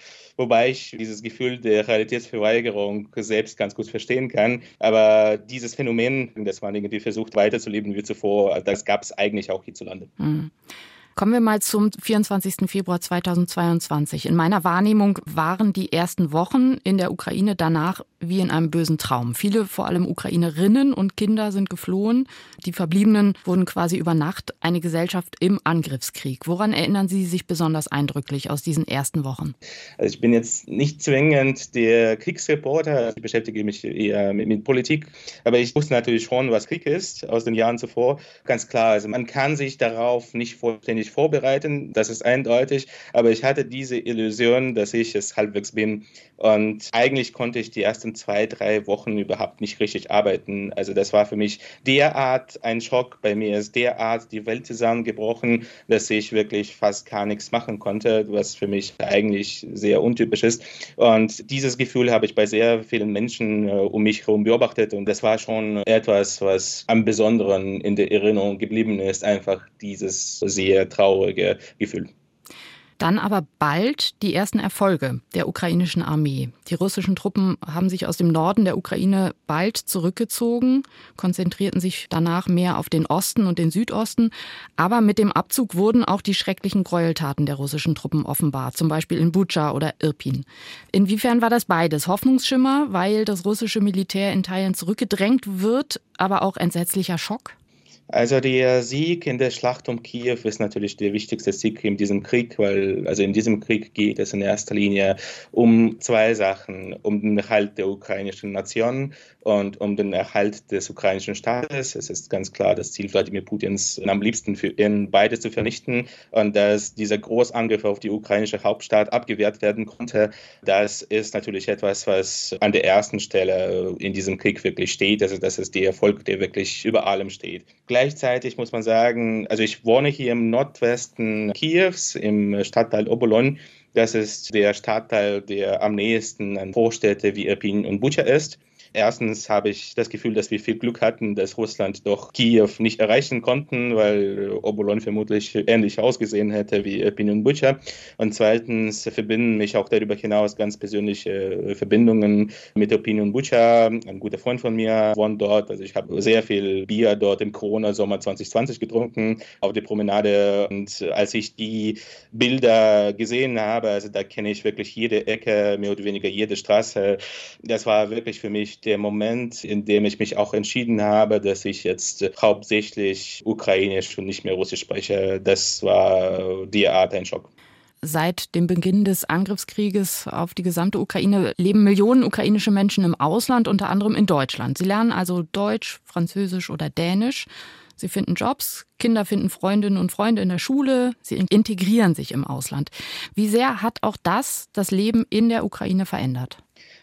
Wobei 0.43 0.71
ich 0.71 0.91
dieses 0.99 1.23
Gefühl 1.23 1.59
der 1.59 1.87
Realitätsverweigerung 1.87 3.07
selbst 3.15 3.57
ganz 3.57 3.77
gut 3.77 3.87
verstehen 3.87 4.29
kann. 4.29 4.63
Aber 4.81 5.39
dieses 5.39 5.77
Phänomen, 5.77 6.33
dass 6.45 6.63
man 6.63 6.75
irgendwie 6.75 6.99
versucht 6.99 7.37
weiterzuleben 7.37 7.95
wie 7.95 8.03
zuvor, 8.03 8.61
das 8.61 8.85
gab 8.85 9.03
es 9.05 9.13
eigentlich 9.13 9.53
auch 9.53 9.63
hierzulande. 9.63 10.09
Mhm. 10.19 10.51
Kommen 11.15 11.33
wir 11.35 11.41
mal 11.41 11.61
zum 11.61 11.91
24. 11.93 12.71
Februar 12.71 12.99
2022. 12.99 14.25
In 14.25 14.35
meiner 14.35 14.65
Wahrnehmung 14.65 15.19
waren 15.27 15.75
die 15.75 15.93
ersten 15.93 16.33
Wochen 16.33 16.79
in 16.85 16.97
der 16.97 17.13
Ukraine 17.13 17.55
danach 17.55 18.01
wie 18.19 18.41
in 18.41 18.51
einem 18.51 18.71
bösen 18.71 18.99
Traum. 18.99 19.35
Viele, 19.35 19.67
vor 19.67 19.87
allem 19.87 20.07
Ukrainerinnen 20.07 20.95
und 20.95 21.17
Kinder, 21.17 21.53
sind 21.53 21.69
geflohen. 21.69 22.29
Die 22.65 22.73
Verbliebenen 22.73 23.35
wurden 23.45 23.65
quasi 23.65 23.97
über 23.97 24.15
Nacht 24.15 24.55
eine 24.61 24.81
Gesellschaft 24.81 25.37
im 25.41 25.59
Angriffskrieg. 25.65 26.47
Woran 26.47 26.73
erinnern 26.73 27.09
Sie 27.09 27.27
sich 27.27 27.47
besonders 27.47 27.89
eindrücklich 27.89 28.49
aus 28.49 28.63
diesen 28.63 28.87
ersten 28.87 29.25
Wochen? 29.25 29.55
Also 29.99 30.15
ich 30.15 30.21
bin 30.21 30.33
jetzt 30.33 30.69
nicht 30.69 31.03
zwingend 31.03 31.75
der 31.75 32.17
Kriegsreporter. 32.17 33.15
Ich 33.17 33.23
beschäftige 33.23 33.65
mich 33.65 33.85
eher 33.85 34.33
mit, 34.33 34.49
mit 34.49 34.65
Politik. 34.65 35.07
Aber 35.45 35.59
ich 35.59 35.75
wusste 35.75 35.93
natürlich 35.93 36.25
schon, 36.25 36.51
was 36.51 36.69
Krieg 36.69 36.87
ist 36.87 37.29
aus 37.29 37.45
den 37.45 37.55
Jahren 37.55 37.79
zuvor. 37.79 38.21
Ganz 38.45 38.69
klar, 38.69 38.93
also 38.93 39.09
man 39.09 39.27
kann 39.27 39.57
sich 39.57 39.79
darauf 39.79 40.33
nicht 40.33 40.57
vollständig 40.57 41.02
nicht 41.03 41.11
vorbereiten, 41.11 41.93
das 41.93 42.09
ist 42.09 42.25
eindeutig, 42.25 42.87
aber 43.13 43.31
ich 43.31 43.43
hatte 43.43 43.65
diese 43.65 43.99
Illusion, 43.99 44.75
dass 44.75 44.95
ich 44.95 45.15
es 45.15 45.37
halbwegs 45.37 45.73
bin 45.73 46.07
und 46.43 46.89
eigentlich 46.91 47.33
konnte 47.33 47.61
ich 47.61 47.71
die 47.71 47.85
ersten 47.85 48.17
zwei, 48.17 48.47
drei 48.47 48.85
Wochen 48.89 49.17
überhaupt 49.17 49.61
nicht 49.61 49.79
richtig 49.79 50.11
arbeiten. 50.11 50.73
Also 50.73 50.93
das 50.93 51.13
war 51.13 51.25
für 51.25 51.37
mich 51.37 51.61
derart 51.87 52.65
ein 52.65 52.81
Schock. 52.81 53.21
Bei 53.23 53.37
mir 53.37 53.59
ist 53.59 53.77
derart 53.77 54.33
die 54.33 54.45
Welt 54.45 54.67
zusammengebrochen, 54.67 55.67
dass 55.87 56.11
ich 56.11 56.33
wirklich 56.33 56.75
fast 56.75 57.07
gar 57.07 57.27
nichts 57.27 57.53
machen 57.53 57.79
konnte, 57.79 58.27
was 58.29 58.57
für 58.57 58.67
mich 58.67 58.93
eigentlich 58.99 59.65
sehr 59.73 60.03
untypisch 60.03 60.43
ist. 60.43 60.65
Und 60.97 61.49
dieses 61.49 61.79
Gefühl 61.79 62.11
habe 62.11 62.27
ich 62.27 62.35
bei 62.35 62.47
sehr 62.47 62.83
vielen 62.83 63.13
Menschen 63.13 63.69
äh, 63.69 63.73
um 63.73 64.03
mich 64.03 64.27
herum 64.27 64.43
beobachtet 64.43 64.95
und 64.95 65.05
das 65.05 65.23
war 65.23 65.39
schon 65.39 65.77
etwas, 65.87 66.41
was 66.41 66.83
am 66.89 67.05
Besonderen 67.05 67.81
in 67.81 67.95
der 67.95 68.11
Erinnerung 68.11 68.59
geblieben 68.59 68.99
ist. 68.99 69.23
Einfach 69.23 69.65
dieses 69.81 70.41
sehr 70.41 70.89
traurige 70.93 71.59
Gefühl. 71.79 72.09
Dann 73.03 73.19
aber 73.19 73.45
bald 73.59 74.23
die 74.23 74.33
ersten 74.33 74.61
Erfolge 74.61 75.23
der 75.35 75.49
ukrainischen 75.49 76.03
Armee. 76.03 76.51
Die 76.69 76.75
russischen 76.75 77.17
Truppen 77.17 77.57
haben 77.67 77.89
sich 77.89 78.07
aus 78.07 78.17
dem 78.17 78.29
Norden 78.29 78.65
der 78.65 78.79
Ukraine 78.79 79.35
bald 79.49 79.77
zurückgezogen, 79.77 80.85
konzentrierten 81.17 81.81
sich 81.81 82.07
danach 82.11 82.47
mehr 82.47 82.79
auf 82.79 82.89
den 82.89 83.07
Osten 83.07 83.49
und 83.49 83.59
den 83.59 83.73
Südosten. 83.73 84.31
Aber 84.77 85.01
mit 85.01 85.19
dem 85.19 85.33
Abzug 85.33 85.75
wurden 85.75 86.05
auch 86.05 86.21
die 86.21 86.35
schrecklichen 86.35 86.85
Gräueltaten 86.85 87.45
der 87.45 87.57
russischen 87.57 87.97
Truppen 87.97 88.25
offenbar, 88.25 88.73
zum 88.73 88.87
Beispiel 88.87 89.19
in 89.19 89.33
Bucha 89.33 89.73
oder 89.73 89.95
Irpin. 90.01 90.45
Inwiefern 90.93 91.43
war 91.43 91.51
das 91.51 91.65
beides? 91.65 92.07
Hoffnungsschimmer, 92.07 92.87
weil 92.91 93.25
das 93.25 93.45
russische 93.45 93.81
Militär 93.81 94.33
in 94.33 94.45
Teilen 94.45 94.75
zurückgedrängt 94.75 95.61
wird, 95.61 96.01
aber 96.19 96.43
auch 96.43 96.57
entsetzlicher 96.57 97.19
Schock? 97.19 97.57
Also 98.09 98.41
der 98.41 98.83
Sieg 98.83 99.27
in 99.27 99.39
der 99.39 99.51
Schlacht 99.51 99.89
um 99.89 100.03
Kiew 100.03 100.39
ist 100.45 100.61
natürlich 100.61 100.99
der 100.99 101.15
wichtigste 101.15 101.53
Sieg 101.53 101.83
in 101.83 101.97
diesem 101.97 102.23
Krieg, 102.23 102.59
weil 102.59 103.09
also 103.09 103.23
in 103.23 103.33
diesem 103.33 103.61
Krieg 103.61 103.95
geht 103.95 104.19
es 104.19 104.35
in 104.35 104.43
erster 104.43 104.75
Linie 104.75 105.17
um 105.51 105.99
zwei 106.01 106.35
Sachen, 106.35 106.95
um 107.03 107.23
den 107.23 107.39
Erhalt 107.39 107.79
der 107.79 107.89
ukrainischen 107.89 108.53
Nation 108.53 109.15
und 109.41 109.81
um 109.81 109.97
den 109.97 110.13
Erhalt 110.13 110.71
des 110.71 110.91
ukrainischen 110.91 111.35
Staates. 111.35 111.95
Es 111.95 112.11
ist 112.11 112.29
ganz 112.29 112.53
klar 112.53 112.75
das 112.75 112.93
Ziel 112.93 113.13
Wladimir 113.13 113.43
Putins, 113.43 114.01
am 114.07 114.21
liebsten 114.21 114.57
für 114.57 114.69
ihn 114.69 115.11
beide 115.11 115.39
zu 115.39 115.51
vernichten 115.51 116.07
und 116.31 116.55
dass 116.55 116.95
dieser 116.95 117.19
Großangriff 117.19 117.85
auf 117.85 117.99
die 117.99 118.11
ukrainische 118.11 118.63
Hauptstadt 118.63 119.13
abgewehrt 119.13 119.63
werden 119.63 119.87
konnte, 119.87 120.31
das 120.63 121.03
ist 121.03 121.35
natürlich 121.35 121.69
etwas, 121.69 122.07
was 122.07 122.55
an 122.61 122.73
der 122.73 122.85
ersten 122.85 123.21
Stelle 123.21 123.95
in 123.99 124.13
diesem 124.13 124.39
Krieg 124.39 124.63
wirklich 124.65 124.93
steht. 124.93 125.23
Also 125.23 125.39
das 125.39 125.59
ist 125.59 125.75
der 125.75 125.87
Erfolg, 125.87 126.25
der 126.27 126.41
wirklich 126.41 126.85
über 126.85 127.07
allem 127.07 127.31
steht. 127.31 127.65
Gleichzeitig 127.93 128.57
muss 128.57 128.73
man 128.73 128.83
sagen, 128.83 129.47
also 129.49 129.63
ich 129.63 129.85
wohne 129.85 130.09
hier 130.09 130.33
im 130.33 130.49
Nordwesten 130.49 131.53
Kiews, 131.53 132.15
im 132.15 132.65
Stadtteil 132.65 133.07
Obolon. 133.07 133.59
Das 133.93 134.15
ist 134.15 134.55
der 134.55 134.73
Stadtteil, 134.73 135.43
der 135.43 135.83
am 135.83 135.95
nächsten 135.95 136.57
an 136.57 136.73
Vorstädte 136.73 137.37
wie 137.37 137.49
Irpin 137.49 137.85
und 137.85 138.01
Bucha 138.01 138.23
ist. 138.23 138.59
Erstens 138.95 139.49
habe 139.49 139.71
ich 139.71 139.95
das 139.95 140.11
Gefühl, 140.11 140.35
dass 140.35 140.51
wir 140.51 140.61
viel 140.61 140.77
Glück 140.77 141.01
hatten, 141.01 141.35
dass 141.35 141.57
Russland 141.57 142.07
doch 142.07 142.33
Kiew 142.33 142.69
nicht 142.79 143.01
erreichen 143.01 143.41
konnten, 143.41 143.97
weil 143.97 144.51
Obolon 144.63 145.01
vermutlich 145.01 145.55
ähnlich 145.67 145.99
ausgesehen 145.99 146.51
hätte 146.51 146.85
wie 146.85 147.11
Pinion 147.11 147.43
Butcher. 147.43 147.81
Und 148.19 148.35
zweitens 148.35 149.09
verbinden 149.11 149.57
mich 149.57 149.77
auch 149.77 149.89
darüber 149.89 150.15
hinaus 150.15 150.57
ganz 150.57 150.77
persönliche 150.77 151.75
Verbindungen 151.75 152.53
mit 152.75 152.93
Opinion 152.93 153.33
Butcher. 153.33 153.87
Ein 153.87 154.21
guter 154.21 154.39
Freund 154.39 154.61
von 154.61 154.77
mir 154.77 155.15
wohnt 155.17 155.41
dort. 155.41 155.71
Also 155.71 155.83
ich 155.83 155.95
habe 155.95 156.21
sehr 156.21 156.43
viel 156.43 156.85
Bier 156.85 157.17
dort 157.17 157.41
im 157.41 157.53
Corona-Sommer 157.53 158.21
2020 158.21 158.79
getrunken 158.79 159.41
auf 159.61 159.73
der 159.73 159.81
Promenade. 159.81 160.69
Und 160.69 161.03
als 161.13 161.33
ich 161.33 161.57
die 161.57 161.99
Bilder 162.31 163.15
gesehen 163.15 163.59
habe, 163.59 163.89
also 163.89 164.09
da 164.11 164.23
kenne 164.23 164.51
ich 164.51 164.65
wirklich 164.65 164.95
jede 164.95 165.27
Ecke, 165.27 165.79
mehr 165.81 165.93
oder 165.93 166.05
weniger 166.05 166.29
jede 166.29 166.57
Straße. 166.57 167.17
Das 167.63 167.87
war 167.87 168.11
wirklich 168.11 168.39
für 168.39 168.51
mich 168.51 168.82
der 168.85 168.99
Moment, 168.99 169.65
in 169.65 169.85
dem 169.85 170.05
ich 170.05 170.19
mich 170.19 170.37
auch 170.37 170.55
entschieden 170.55 171.01
habe, 171.01 171.41
dass 171.41 171.65
ich 171.65 171.85
jetzt 171.85 172.25
hauptsächlich 172.41 173.43
ukrainisch 173.45 174.19
und 174.19 174.27
nicht 174.27 174.45
mehr 174.45 174.55
russisch 174.55 174.81
spreche. 174.81 175.41
Das 175.41 175.83
war 175.83 176.67
die 176.67 176.89
Art 176.89 177.15
ein 177.15 177.25
Schock. 177.25 177.51
Seit 178.05 178.57
dem 178.57 178.67
Beginn 178.67 179.05
des 179.05 179.25
Angriffskrieges 179.25 180.27
auf 180.27 180.55
die 180.55 180.65
gesamte 180.65 180.99
Ukraine 180.99 181.55
leben 181.57 181.85
Millionen 181.85 182.25
ukrainische 182.25 182.73
Menschen 182.73 183.05
im 183.05 183.15
Ausland, 183.15 183.69
unter 183.69 183.89
anderem 183.89 184.17
in 184.17 184.27
Deutschland. 184.27 184.77
Sie 184.77 184.85
lernen 184.85 185.13
also 185.13 185.45
Deutsch, 185.53 186.01
Französisch 186.05 186.69
oder 186.69 186.91
Dänisch. 186.91 187.47
Sie 187.95 188.09
finden 188.09 188.35
Jobs, 188.35 188.87
Kinder 188.99 189.25
finden 189.25 189.51
Freundinnen 189.51 189.99
und 189.99 190.11
Freunde 190.11 190.43
in 190.43 190.49
der 190.49 190.59
Schule, 190.59 191.13
sie 191.23 191.37
integrieren 191.37 192.17
sich 192.17 192.33
im 192.33 192.45
Ausland. 192.45 192.91
Wie 193.37 193.47
sehr 193.47 193.83
hat 193.83 193.99
auch 194.03 194.17
das 194.21 194.67
das 194.73 194.91
Leben 194.91 195.25
in 195.31 195.49
der 195.49 195.65
Ukraine 195.65 196.05
verändert? 196.05 196.59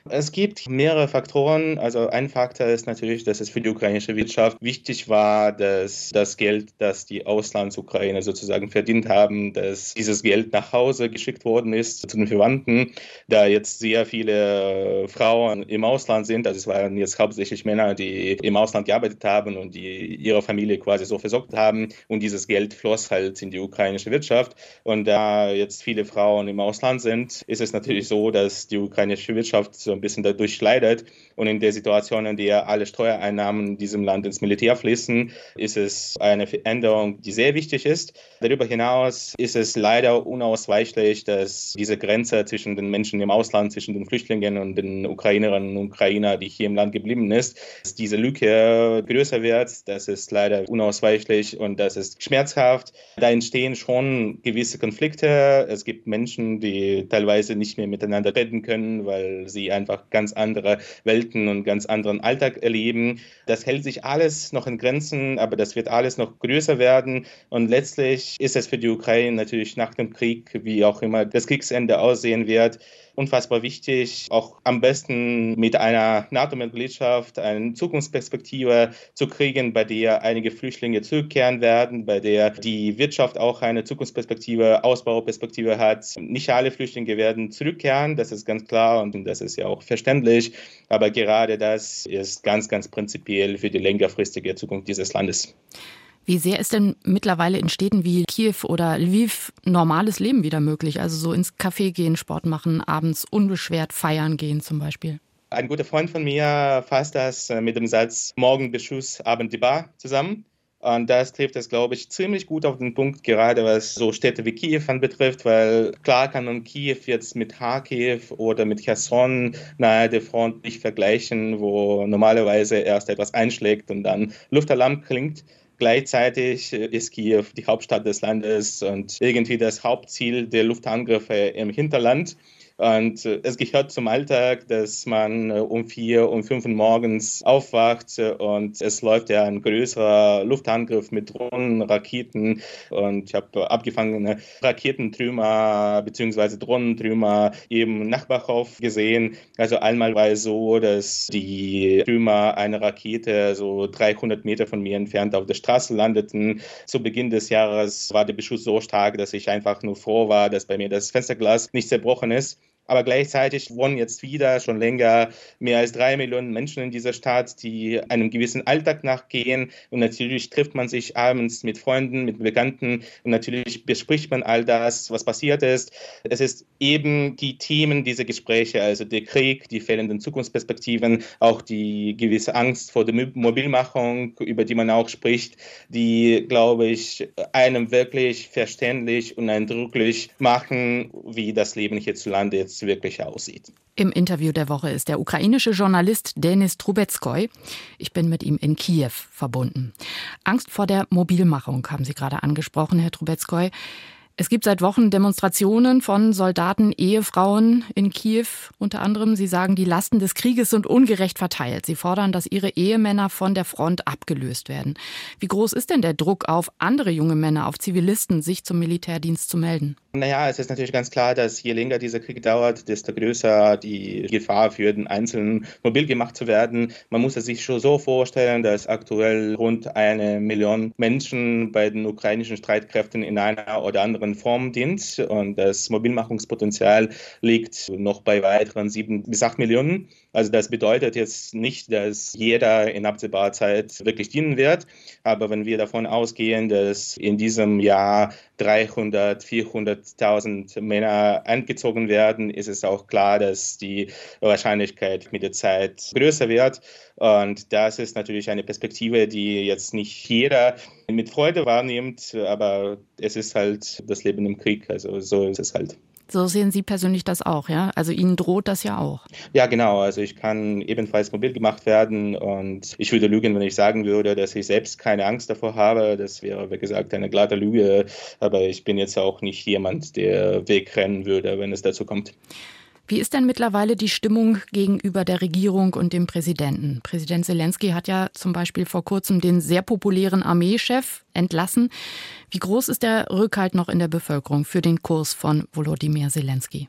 Es 0.07 0.31
gibt 0.31 0.69
mehrere 0.69 1.07
Faktoren. 1.07 1.77
Also 1.77 2.09
ein 2.09 2.29
Faktor 2.29 2.67
ist 2.67 2.87
natürlich, 2.87 3.25
dass 3.25 3.41
es 3.41 3.49
für 3.49 3.59
die 3.59 3.69
ukrainische 3.69 4.15
Wirtschaft 4.15 4.57
wichtig 4.61 5.09
war, 5.09 5.51
dass 5.51 6.09
das 6.13 6.37
Geld, 6.37 6.73
das 6.77 7.05
die 7.05 7.25
Auslandsukraine 7.25 8.21
sozusagen 8.21 8.69
verdient 8.69 9.09
haben, 9.09 9.51
dass 9.53 9.93
dieses 9.93 10.23
Geld 10.23 10.53
nach 10.53 10.71
Hause 10.71 11.09
geschickt 11.09 11.43
worden 11.43 11.73
ist 11.73 12.09
zu 12.09 12.17
den 12.17 12.27
Verwandten. 12.27 12.93
Da 13.27 13.45
jetzt 13.45 13.79
sehr 13.79 14.05
viele 14.05 15.07
Frauen 15.09 15.63
im 15.63 15.83
Ausland 15.83 16.25
sind, 16.25 16.47
also 16.47 16.57
es 16.57 16.67
waren 16.67 16.95
jetzt 16.97 17.19
hauptsächlich 17.19 17.65
Männer, 17.65 17.93
die 17.93 18.33
im 18.33 18.55
Ausland 18.55 18.87
gearbeitet 18.87 19.23
haben 19.25 19.57
und 19.57 19.75
die 19.75 20.15
ihre 20.15 20.41
Familie 20.41 20.79
quasi 20.79 21.05
so 21.05 21.19
versorgt 21.19 21.53
haben 21.55 21.89
und 22.07 22.21
dieses 22.21 22.47
Geld 22.47 22.73
floss 22.73 23.11
halt 23.11 23.41
in 23.41 23.51
die 23.51 23.59
ukrainische 23.59 24.11
Wirtschaft. 24.11 24.55
Und 24.83 25.05
da 25.05 25.51
jetzt 25.51 25.83
viele 25.83 26.05
Frauen 26.05 26.47
im 26.47 26.59
Ausland 26.59 27.01
sind, 27.01 27.43
ist 27.47 27.61
es 27.61 27.73
natürlich 27.73 28.07
so, 28.07 28.31
dass 28.31 28.67
die 28.67 28.77
ukrainische 28.77 29.35
Wirtschaft 29.35 29.75
ein 29.99 30.01
bisschen 30.01 30.23
dadurch 30.23 30.59
leidet. 30.61 31.05
Und 31.35 31.47
in 31.47 31.59
der 31.59 31.71
Situation, 31.71 32.25
in 32.25 32.37
der 32.37 32.67
alle 32.67 32.85
Steuereinnahmen 32.85 33.67
in 33.67 33.77
diesem 33.77 34.03
Land 34.03 34.25
ins 34.25 34.41
Militär 34.41 34.75
fließen, 34.75 35.31
ist 35.55 35.77
es 35.77 36.17
eine 36.19 36.47
Veränderung, 36.47 37.21
die 37.21 37.31
sehr 37.31 37.53
wichtig 37.53 37.85
ist. 37.85 38.13
Darüber 38.41 38.65
hinaus 38.65 39.33
ist 39.37 39.55
es 39.55 39.75
leider 39.75 40.25
unausweichlich, 40.25 41.23
dass 41.23 41.73
diese 41.77 41.97
Grenze 41.97 42.45
zwischen 42.45 42.75
den 42.75 42.89
Menschen 42.89 43.21
im 43.21 43.31
Ausland, 43.31 43.71
zwischen 43.71 43.93
den 43.93 44.05
Flüchtlingen 44.05 44.57
und 44.57 44.75
den 44.75 45.05
Ukrainerinnen 45.05 45.77
und 45.77 45.87
Ukrainern, 45.87 46.39
die 46.39 46.49
hier 46.49 46.65
im 46.65 46.75
Land 46.75 46.91
geblieben 46.91 47.31
ist, 47.31 47.59
dass 47.83 47.95
diese 47.95 48.17
Lücke 48.17 49.03
größer 49.07 49.41
wird. 49.41 49.87
Das 49.87 50.07
ist 50.07 50.31
leider 50.31 50.67
unausweichlich 50.69 51.59
und 51.59 51.79
das 51.79 51.97
ist 51.97 52.21
schmerzhaft. 52.23 52.93
Da 53.17 53.29
entstehen 53.29 53.75
schon 53.75 54.41
gewisse 54.41 54.79
Konflikte. 54.79 55.67
Es 55.69 55.85
gibt 55.85 56.07
Menschen, 56.07 56.59
die 56.59 57.07
teilweise 57.09 57.55
nicht 57.55 57.77
mehr 57.77 57.87
miteinander 57.87 58.35
reden 58.35 58.61
können, 58.61 59.05
weil 59.05 59.47
sie 59.47 59.71
einfach 59.79 60.09
ganz 60.09 60.33
andere 60.33 60.77
Welten 61.03 61.47
und 61.47 61.63
ganz 61.63 61.85
anderen 61.85 62.21
Alltag 62.21 62.61
erleben. 62.61 63.19
Das 63.45 63.65
hält 63.65 63.83
sich 63.83 64.03
alles 64.03 64.53
noch 64.53 64.67
in 64.67 64.77
Grenzen, 64.77 65.39
aber 65.39 65.55
das 65.55 65.75
wird 65.75 65.87
alles 65.87 66.17
noch 66.17 66.37
größer 66.39 66.77
werden. 66.77 67.25
Und 67.49 67.69
letztlich 67.69 68.35
ist 68.39 68.55
es 68.55 68.67
für 68.67 68.77
die 68.77 68.89
Ukraine 68.89 69.35
natürlich 69.35 69.77
nach 69.77 69.95
dem 69.95 70.13
Krieg, 70.13 70.51
wie 70.63 70.83
auch 70.85 71.01
immer 71.01 71.25
das 71.25 71.47
Kriegsende 71.47 71.99
aussehen 71.99 72.47
wird, 72.47 72.79
unfassbar 73.19 73.61
wichtig, 73.63 74.27
auch 74.29 74.55
am 74.63 74.79
besten 74.79 75.59
mit 75.59 75.75
einer 75.75 76.25
NATO-Mitgliedschaft 76.31 77.37
eine 77.37 77.73
Zukunftsperspektive 77.73 78.91
zu 79.13 79.27
kriegen, 79.27 79.73
bei 79.73 79.83
der 79.83 80.21
einige 80.21 80.51
Flüchtlinge 80.51 81.01
zurückkehren 81.01 81.59
werden, 81.59 82.05
bei 82.05 82.21
der 82.21 82.51
die 82.51 82.97
Wirtschaft 82.97 83.37
auch 83.37 83.61
eine 83.61 83.83
Zukunftsperspektive, 83.83 84.85
Ausbauperspektive 84.85 85.77
hat. 85.77 86.05
Nicht 86.17 86.49
alle 86.49 86.71
Flüchtlinge 86.71 87.17
werden 87.17 87.51
zurückkehren, 87.51 88.15
das 88.15 88.31
ist 88.31 88.45
ganz 88.45 88.65
klar 88.65 89.03
und 89.03 89.25
das 89.25 89.41
ist 89.41 89.57
ja 89.57 89.67
auch 89.67 89.83
verständlich, 89.83 90.53
aber 90.87 91.11
gerade 91.11 91.57
das 91.57 92.05
ist 92.05 92.43
ganz, 92.43 92.69
ganz 92.69 92.87
prinzipiell 92.87 93.57
für 93.57 93.69
die 93.69 93.79
längerfristige 93.79 94.55
Zukunft 94.55 94.87
dieses 94.87 95.11
Landes. 95.11 95.53
Wie 96.29 96.37
sehr 96.37 96.59
ist 96.59 96.73
denn 96.73 96.95
mittlerweile 97.03 97.57
in 97.57 97.69
Städten 97.69 98.03
wie 98.03 98.23
Kiew 98.25 98.53
oder 98.65 98.99
Lviv 98.99 99.51
normales 99.65 100.19
Leben 100.19 100.43
wieder 100.43 100.59
möglich? 100.59 101.01
Also 101.01 101.17
so 101.17 101.33
ins 101.33 101.57
Café 101.57 101.91
gehen, 101.91 102.17
Sport 102.17 102.45
machen, 102.45 102.81
abends 102.81 103.25
unbeschwert 103.31 103.93
feiern 103.93 104.37
gehen 104.37 104.61
zum 104.61 104.77
Beispiel? 104.77 105.19
Ein 105.49 105.67
guter 105.67 105.85
Freund 105.85 106.11
von 106.11 106.23
mir 106.23 106.85
fasst 106.87 107.15
das 107.15 107.49
äh, 107.49 107.61
mit 107.61 107.77
dem 107.77 107.87
Satz 107.87 108.33
Morgen 108.35 108.71
Beschuss, 108.71 109.21
Abend 109.21 109.51
die 109.53 109.57
Bar 109.57 109.89
zusammen. 109.97 110.45
Und 110.77 111.09
das 111.09 111.33
trifft 111.33 111.55
es, 111.55 111.67
glaube 111.67 111.95
ich, 111.95 112.11
ziemlich 112.11 112.45
gut 112.45 112.63
auf 112.63 112.77
den 112.77 112.93
Punkt, 112.93 113.23
gerade 113.23 113.65
was 113.65 113.95
so 113.95 114.13
Städte 114.13 114.45
wie 114.45 114.53
Kiew 114.53 114.83
anbetrifft, 114.85 115.45
weil 115.45 115.93
klar 116.03 116.29
kann 116.29 116.45
man 116.45 116.63
Kiew 116.63 116.99
jetzt 117.07 117.35
mit 117.35 117.53
Kharkiv 117.53 118.31
oder 118.33 118.65
mit 118.65 118.81
Cherson 118.83 119.55
nahe 119.79 120.07
der 120.07 120.21
Front 120.21 120.63
nicht 120.63 120.79
vergleichen, 120.79 121.59
wo 121.59 122.05
normalerweise 122.05 122.77
erst 122.77 123.09
etwas 123.09 123.33
einschlägt 123.33 123.89
und 123.89 124.03
dann 124.03 124.31
Luftalarm 124.51 125.01
klingt. 125.01 125.43
Gleichzeitig 125.79 126.73
ist 126.73 127.11
Kiew 127.11 127.45
die 127.55 127.65
Hauptstadt 127.65 128.05
des 128.05 128.19
Landes 128.19 128.83
und 128.83 129.17
irgendwie 129.21 129.57
das 129.57 129.83
Hauptziel 129.83 130.45
der 130.45 130.65
Luftangriffe 130.65 131.33
im 131.33 131.69
Hinterland. 131.69 132.35
Und 132.79 133.25
äh, 133.25 133.41
es 133.43 133.57
gehört 133.57 133.91
zum 133.91 134.07
Alltag, 134.07 134.69
dass 134.69 135.05
man 135.05 135.51
äh, 135.51 135.59
um 135.59 135.87
vier, 135.87 136.29
um 136.29 136.45
fünf 136.45 136.63
Uhr 136.63 136.71
morgens 136.71 137.43
aufwacht 137.43 138.17
und 138.39 138.81
es 138.81 139.01
läuft 139.01 139.29
ja 139.29 139.43
ein 139.43 139.61
größerer 139.61 140.45
Luftangriff 140.45 141.11
mit 141.11 141.33
Drohnen, 141.33 141.81
Raketen. 141.81 142.61
Und 142.89 143.27
ich 143.27 143.35
habe 143.35 143.69
abgefangene 143.69 144.37
Raketentrümmer 144.61 146.03
bzw. 146.05 146.55
Drohnentrümmer 146.55 147.51
im 147.67 148.07
Nachbarhof 148.07 148.77
gesehen. 148.77 149.35
Also 149.57 149.79
einmal 149.79 150.15
war 150.15 150.29
es 150.29 150.43
so, 150.43 150.79
dass 150.79 151.27
die 151.27 152.01
Trümmer 152.05 152.55
einer 152.57 152.81
Rakete 152.81 153.55
so 153.55 153.87
300 153.87 154.45
Meter 154.45 154.67
von 154.67 154.79
mir 154.79 154.95
entfernt 154.95 155.35
auf 155.35 155.45
der 155.45 155.55
Straße 155.55 155.93
landeten. 155.93 156.61
Zu 156.85 157.03
Beginn 157.03 157.29
des 157.29 157.49
Jahres 157.49 158.13
war 158.13 158.23
der 158.23 158.33
Beschuss 158.33 158.63
so 158.63 158.79
stark, 158.79 159.17
dass 159.17 159.33
ich 159.33 159.49
einfach 159.49 159.83
nur 159.83 159.97
froh 159.97 160.29
war, 160.29 160.49
dass 160.49 160.65
bei 160.65 160.77
mir 160.77 160.87
das 160.87 161.11
Fensterglas 161.11 161.73
nicht 161.73 161.89
zerbrochen 161.89 162.31
ist. 162.31 162.57
Aber 162.89 163.03
gleichzeitig 163.03 163.69
wohnen 163.75 163.97
jetzt 163.97 164.23
wieder 164.23 164.59
schon 164.59 164.79
länger 164.79 165.29
mehr 165.59 165.77
als 165.77 165.91
drei 165.91 166.17
Millionen 166.17 166.51
Menschen 166.51 166.81
in 166.81 166.89
dieser 166.89 167.13
Stadt, 167.13 167.61
die 167.61 168.01
einem 168.09 168.31
gewissen 168.31 168.65
Alltag 168.65 169.03
nachgehen. 169.03 169.69
Und 169.91 169.99
natürlich 169.99 170.49
trifft 170.49 170.73
man 170.73 170.87
sich 170.87 171.15
abends 171.15 171.63
mit 171.63 171.77
Freunden, 171.77 172.25
mit 172.25 172.39
Bekannten 172.39 173.03
und 173.23 173.29
natürlich 173.31 173.85
bespricht 173.85 174.31
man 174.31 174.41
all 174.41 174.65
das, 174.65 175.11
was 175.11 175.23
passiert 175.23 175.61
ist. 175.61 175.91
Es 176.23 176.41
ist 176.41 176.65
eben 176.79 177.35
die 177.35 177.59
Themen 177.59 178.03
dieser 178.03 178.25
Gespräche, 178.25 178.81
also 178.81 179.05
der 179.05 179.23
Krieg, 179.23 179.69
die 179.69 179.81
fehlenden 179.81 180.19
Zukunftsperspektiven, 180.19 181.23
auch 181.39 181.61
die 181.61 182.17
gewisse 182.17 182.55
Angst 182.55 182.89
vor 182.91 183.05
der 183.05 183.29
Mobilmachung, 183.35 184.35
über 184.39 184.65
die 184.65 184.73
man 184.73 184.89
auch 184.89 185.09
spricht, 185.09 185.57
die, 185.89 186.45
glaube 186.49 186.87
ich, 186.87 187.29
einem 187.53 187.91
wirklich 187.91 188.49
verständlich 188.49 189.37
und 189.37 189.47
eindrücklich 189.47 190.31
machen, 190.39 191.11
wie 191.23 191.53
das 191.53 191.75
Leben 191.75 191.97
hierzulande 191.97 192.57
jetzt 192.57 192.78
wirklich 192.83 193.23
aussieht. 193.23 193.71
Im 193.95 194.11
Interview 194.11 194.51
der 194.51 194.69
Woche 194.69 194.89
ist 194.89 195.07
der 195.09 195.19
ukrainische 195.19 195.71
Journalist 195.71 196.33
Denis 196.37 196.77
Trubetskoy. 196.77 197.49
Ich 197.97 198.13
bin 198.13 198.29
mit 198.29 198.43
ihm 198.43 198.57
in 198.57 198.75
Kiew 198.75 199.09
verbunden. 199.09 199.93
Angst 200.43 200.71
vor 200.71 200.87
der 200.87 201.05
Mobilmachung 201.09 201.85
haben 201.89 202.05
Sie 202.05 202.13
gerade 202.13 202.43
angesprochen, 202.43 202.99
Herr 202.99 203.11
Trubetskoy. 203.11 203.71
Es 204.41 204.47
gibt 204.47 204.63
seit 204.63 204.81
Wochen 204.81 205.09
Demonstrationen 205.09 206.01
von 206.01 206.31
Soldaten, 206.31 206.93
Ehefrauen 206.93 207.83
in 207.93 208.09
Kiew 208.09 208.45
unter 208.77 209.01
anderem. 209.01 209.35
Sie 209.35 209.47
sagen, 209.47 209.75
die 209.75 209.83
Lasten 209.83 210.19
des 210.19 210.33
Krieges 210.33 210.69
sind 210.69 210.87
ungerecht 210.87 211.37
verteilt. 211.37 211.85
Sie 211.85 211.95
fordern, 211.95 212.31
dass 212.31 212.45
ihre 212.45 212.69
Ehemänner 212.69 213.29
von 213.29 213.53
der 213.53 213.65
Front 213.65 214.07
abgelöst 214.07 214.69
werden. 214.69 214.93
Wie 215.41 215.49
groß 215.49 215.73
ist 215.73 215.89
denn 215.89 216.01
der 216.01 216.13
Druck 216.13 216.47
auf 216.47 216.71
andere 216.77 217.09
junge 217.09 217.35
Männer, 217.35 217.67
auf 217.67 217.77
Zivilisten, 217.79 218.41
sich 218.41 218.63
zum 218.63 218.79
Militärdienst 218.79 219.49
zu 219.49 219.57
melden? 219.57 219.97
Naja, 220.11 220.49
es 220.49 220.57
ist 220.57 220.71
natürlich 220.71 220.91
ganz 220.91 221.11
klar, 221.11 221.35
dass 221.35 221.61
je 221.61 221.71
länger 221.71 221.99
dieser 221.99 222.19
Krieg 222.19 222.41
dauert, 222.41 222.87
desto 222.87 223.13
größer 223.13 223.77
die 223.77 224.23
Gefahr 224.23 224.71
für 224.71 224.91
den 224.91 225.05
Einzelnen 225.05 225.67
mobil 225.83 226.07
gemacht 226.07 226.35
zu 226.35 226.47
werden. 226.47 226.93
Man 227.11 227.21
muss 227.21 227.35
es 227.37 227.45
sich 227.45 227.63
schon 227.63 227.79
so 227.79 227.99
vorstellen, 227.99 228.63
dass 228.63 228.87
aktuell 228.87 229.53
rund 229.53 229.95
eine 229.95 230.39
Million 230.39 230.93
Menschen 230.97 231.71
bei 231.71 231.91
den 231.91 232.07
ukrainischen 232.07 232.57
Streitkräften 232.57 233.21
in 233.21 233.37
einer 233.37 233.83
oder 233.83 234.01
anderen 234.01 234.33
Form 234.33 234.71
dient 234.71 235.19
und 235.29 235.57
das 235.57 235.91
Mobilmachungspotenzial 235.91 237.09
liegt 237.41 237.89
noch 237.89 238.21
bei 238.21 238.41
weiteren 238.41 238.89
sieben 238.89 239.21
bis 239.21 239.43
acht 239.43 239.59
Millionen. 239.59 240.09
Also 240.31 240.51
das 240.51 240.69
bedeutet 240.69 241.15
jetzt 241.15 241.55
nicht, 241.55 241.91
dass 241.91 242.33
jeder 242.33 242.93
in 242.93 243.07
absehbarer 243.07 243.51
Zeit 243.51 244.05
wirklich 244.05 244.29
dienen 244.29 244.57
wird, 244.57 244.85
aber 245.23 245.49
wenn 245.49 245.65
wir 245.65 245.79
davon 245.79 246.05
ausgehen, 246.05 246.69
dass 246.69 247.17
in 247.17 247.37
diesem 247.37 247.79
Jahr 247.79 248.33
300, 248.57 249.43
400.000 249.43 250.81
Männer 250.81 251.41
eingezogen 251.45 252.09
werden, 252.09 252.51
ist 252.51 252.67
es 252.67 252.83
auch 252.83 253.07
klar, 253.07 253.39
dass 253.39 253.77
die 253.77 254.11
Wahrscheinlichkeit 254.39 255.31
mit 255.31 255.41
der 255.41 255.51
Zeit 255.51 256.11
größer 256.13 256.47
wird. 256.47 256.81
Und 257.15 257.73
das 257.73 257.97
ist 257.97 258.15
natürlich 258.15 258.51
eine 258.51 258.63
Perspektive, 258.63 259.27
die 259.27 259.65
jetzt 259.65 259.95
nicht 259.95 260.29
jeder 260.29 260.75
mit 261.09 261.31
Freude 261.31 261.65
wahrnimmt, 261.65 262.35
aber 262.35 262.97
es 263.19 263.35
ist 263.35 263.55
halt 263.55 264.03
das 264.07 264.23
Leben 264.23 264.45
im 264.45 264.57
Krieg. 264.57 264.89
Also 264.89 265.19
so 265.19 265.47
ist 265.47 265.59
es 265.59 265.73
halt. 265.73 265.97
So 266.31 266.45
sehen 266.45 266.71
Sie 266.71 266.83
persönlich 266.83 267.23
das 267.23 267.41
auch, 267.41 267.69
ja? 267.69 267.91
Also 267.95 268.11
Ihnen 268.11 268.35
droht 268.35 268.67
das 268.67 268.83
ja 268.83 268.99
auch. 268.99 269.25
Ja, 269.53 269.65
genau. 269.65 270.01
Also 270.01 270.21
ich 270.21 270.35
kann 270.35 270.81
ebenfalls 270.81 271.31
mobil 271.31 271.53
gemacht 271.53 271.85
werden 271.85 272.35
und 272.35 272.95
ich 272.97 273.11
würde 273.11 273.27
lügen, 273.27 273.55
wenn 273.55 273.61
ich 273.63 273.73
sagen 273.73 274.05
würde, 274.05 274.35
dass 274.35 274.55
ich 274.55 274.67
selbst 274.67 274.99
keine 274.99 275.25
Angst 275.25 275.49
davor 275.49 275.75
habe. 275.75 276.17
Das 276.17 276.43
wäre, 276.43 276.69
wie 276.69 276.77
gesagt, 276.77 277.13
eine 277.13 277.29
glatte 277.29 277.55
Lüge. 277.55 278.05
Aber 278.39 278.61
ich 278.61 278.83
bin 278.83 278.97
jetzt 278.97 279.17
auch 279.17 279.41
nicht 279.41 279.65
jemand, 279.65 280.15
der 280.15 280.67
wegrennen 280.67 281.25
würde, 281.25 281.57
wenn 281.57 281.71
es 281.71 281.81
dazu 281.81 282.05
kommt. 282.05 282.33
Wie 283.09 283.19
ist 283.19 283.33
denn 283.33 283.47
mittlerweile 283.47 283.95
die 283.95 284.07
Stimmung 284.07 284.59
gegenüber 284.71 285.25
der 285.25 285.41
Regierung 285.41 285.95
und 285.95 286.13
dem 286.13 286.27
Präsidenten? 286.27 286.99
Präsident 287.01 287.43
Zelensky 287.43 287.89
hat 287.89 288.07
ja 288.07 288.29
zum 288.33 288.53
Beispiel 288.53 288.85
vor 288.85 289.03
kurzem 289.03 289.41
den 289.41 289.61
sehr 289.61 289.81
populären 289.81 290.43
Armeechef 290.43 291.25
entlassen. 291.33 291.89
Wie 292.51 292.59
groß 292.59 292.87
ist 292.87 293.01
der 293.01 293.25
Rückhalt 293.31 293.73
noch 293.73 293.89
in 293.89 293.97
der 293.97 294.09
Bevölkerung 294.09 294.63
für 294.63 294.81
den 294.81 295.01
Kurs 295.01 295.33
von 295.33 295.67
Volodymyr 295.73 296.29
Zelensky? 296.29 296.87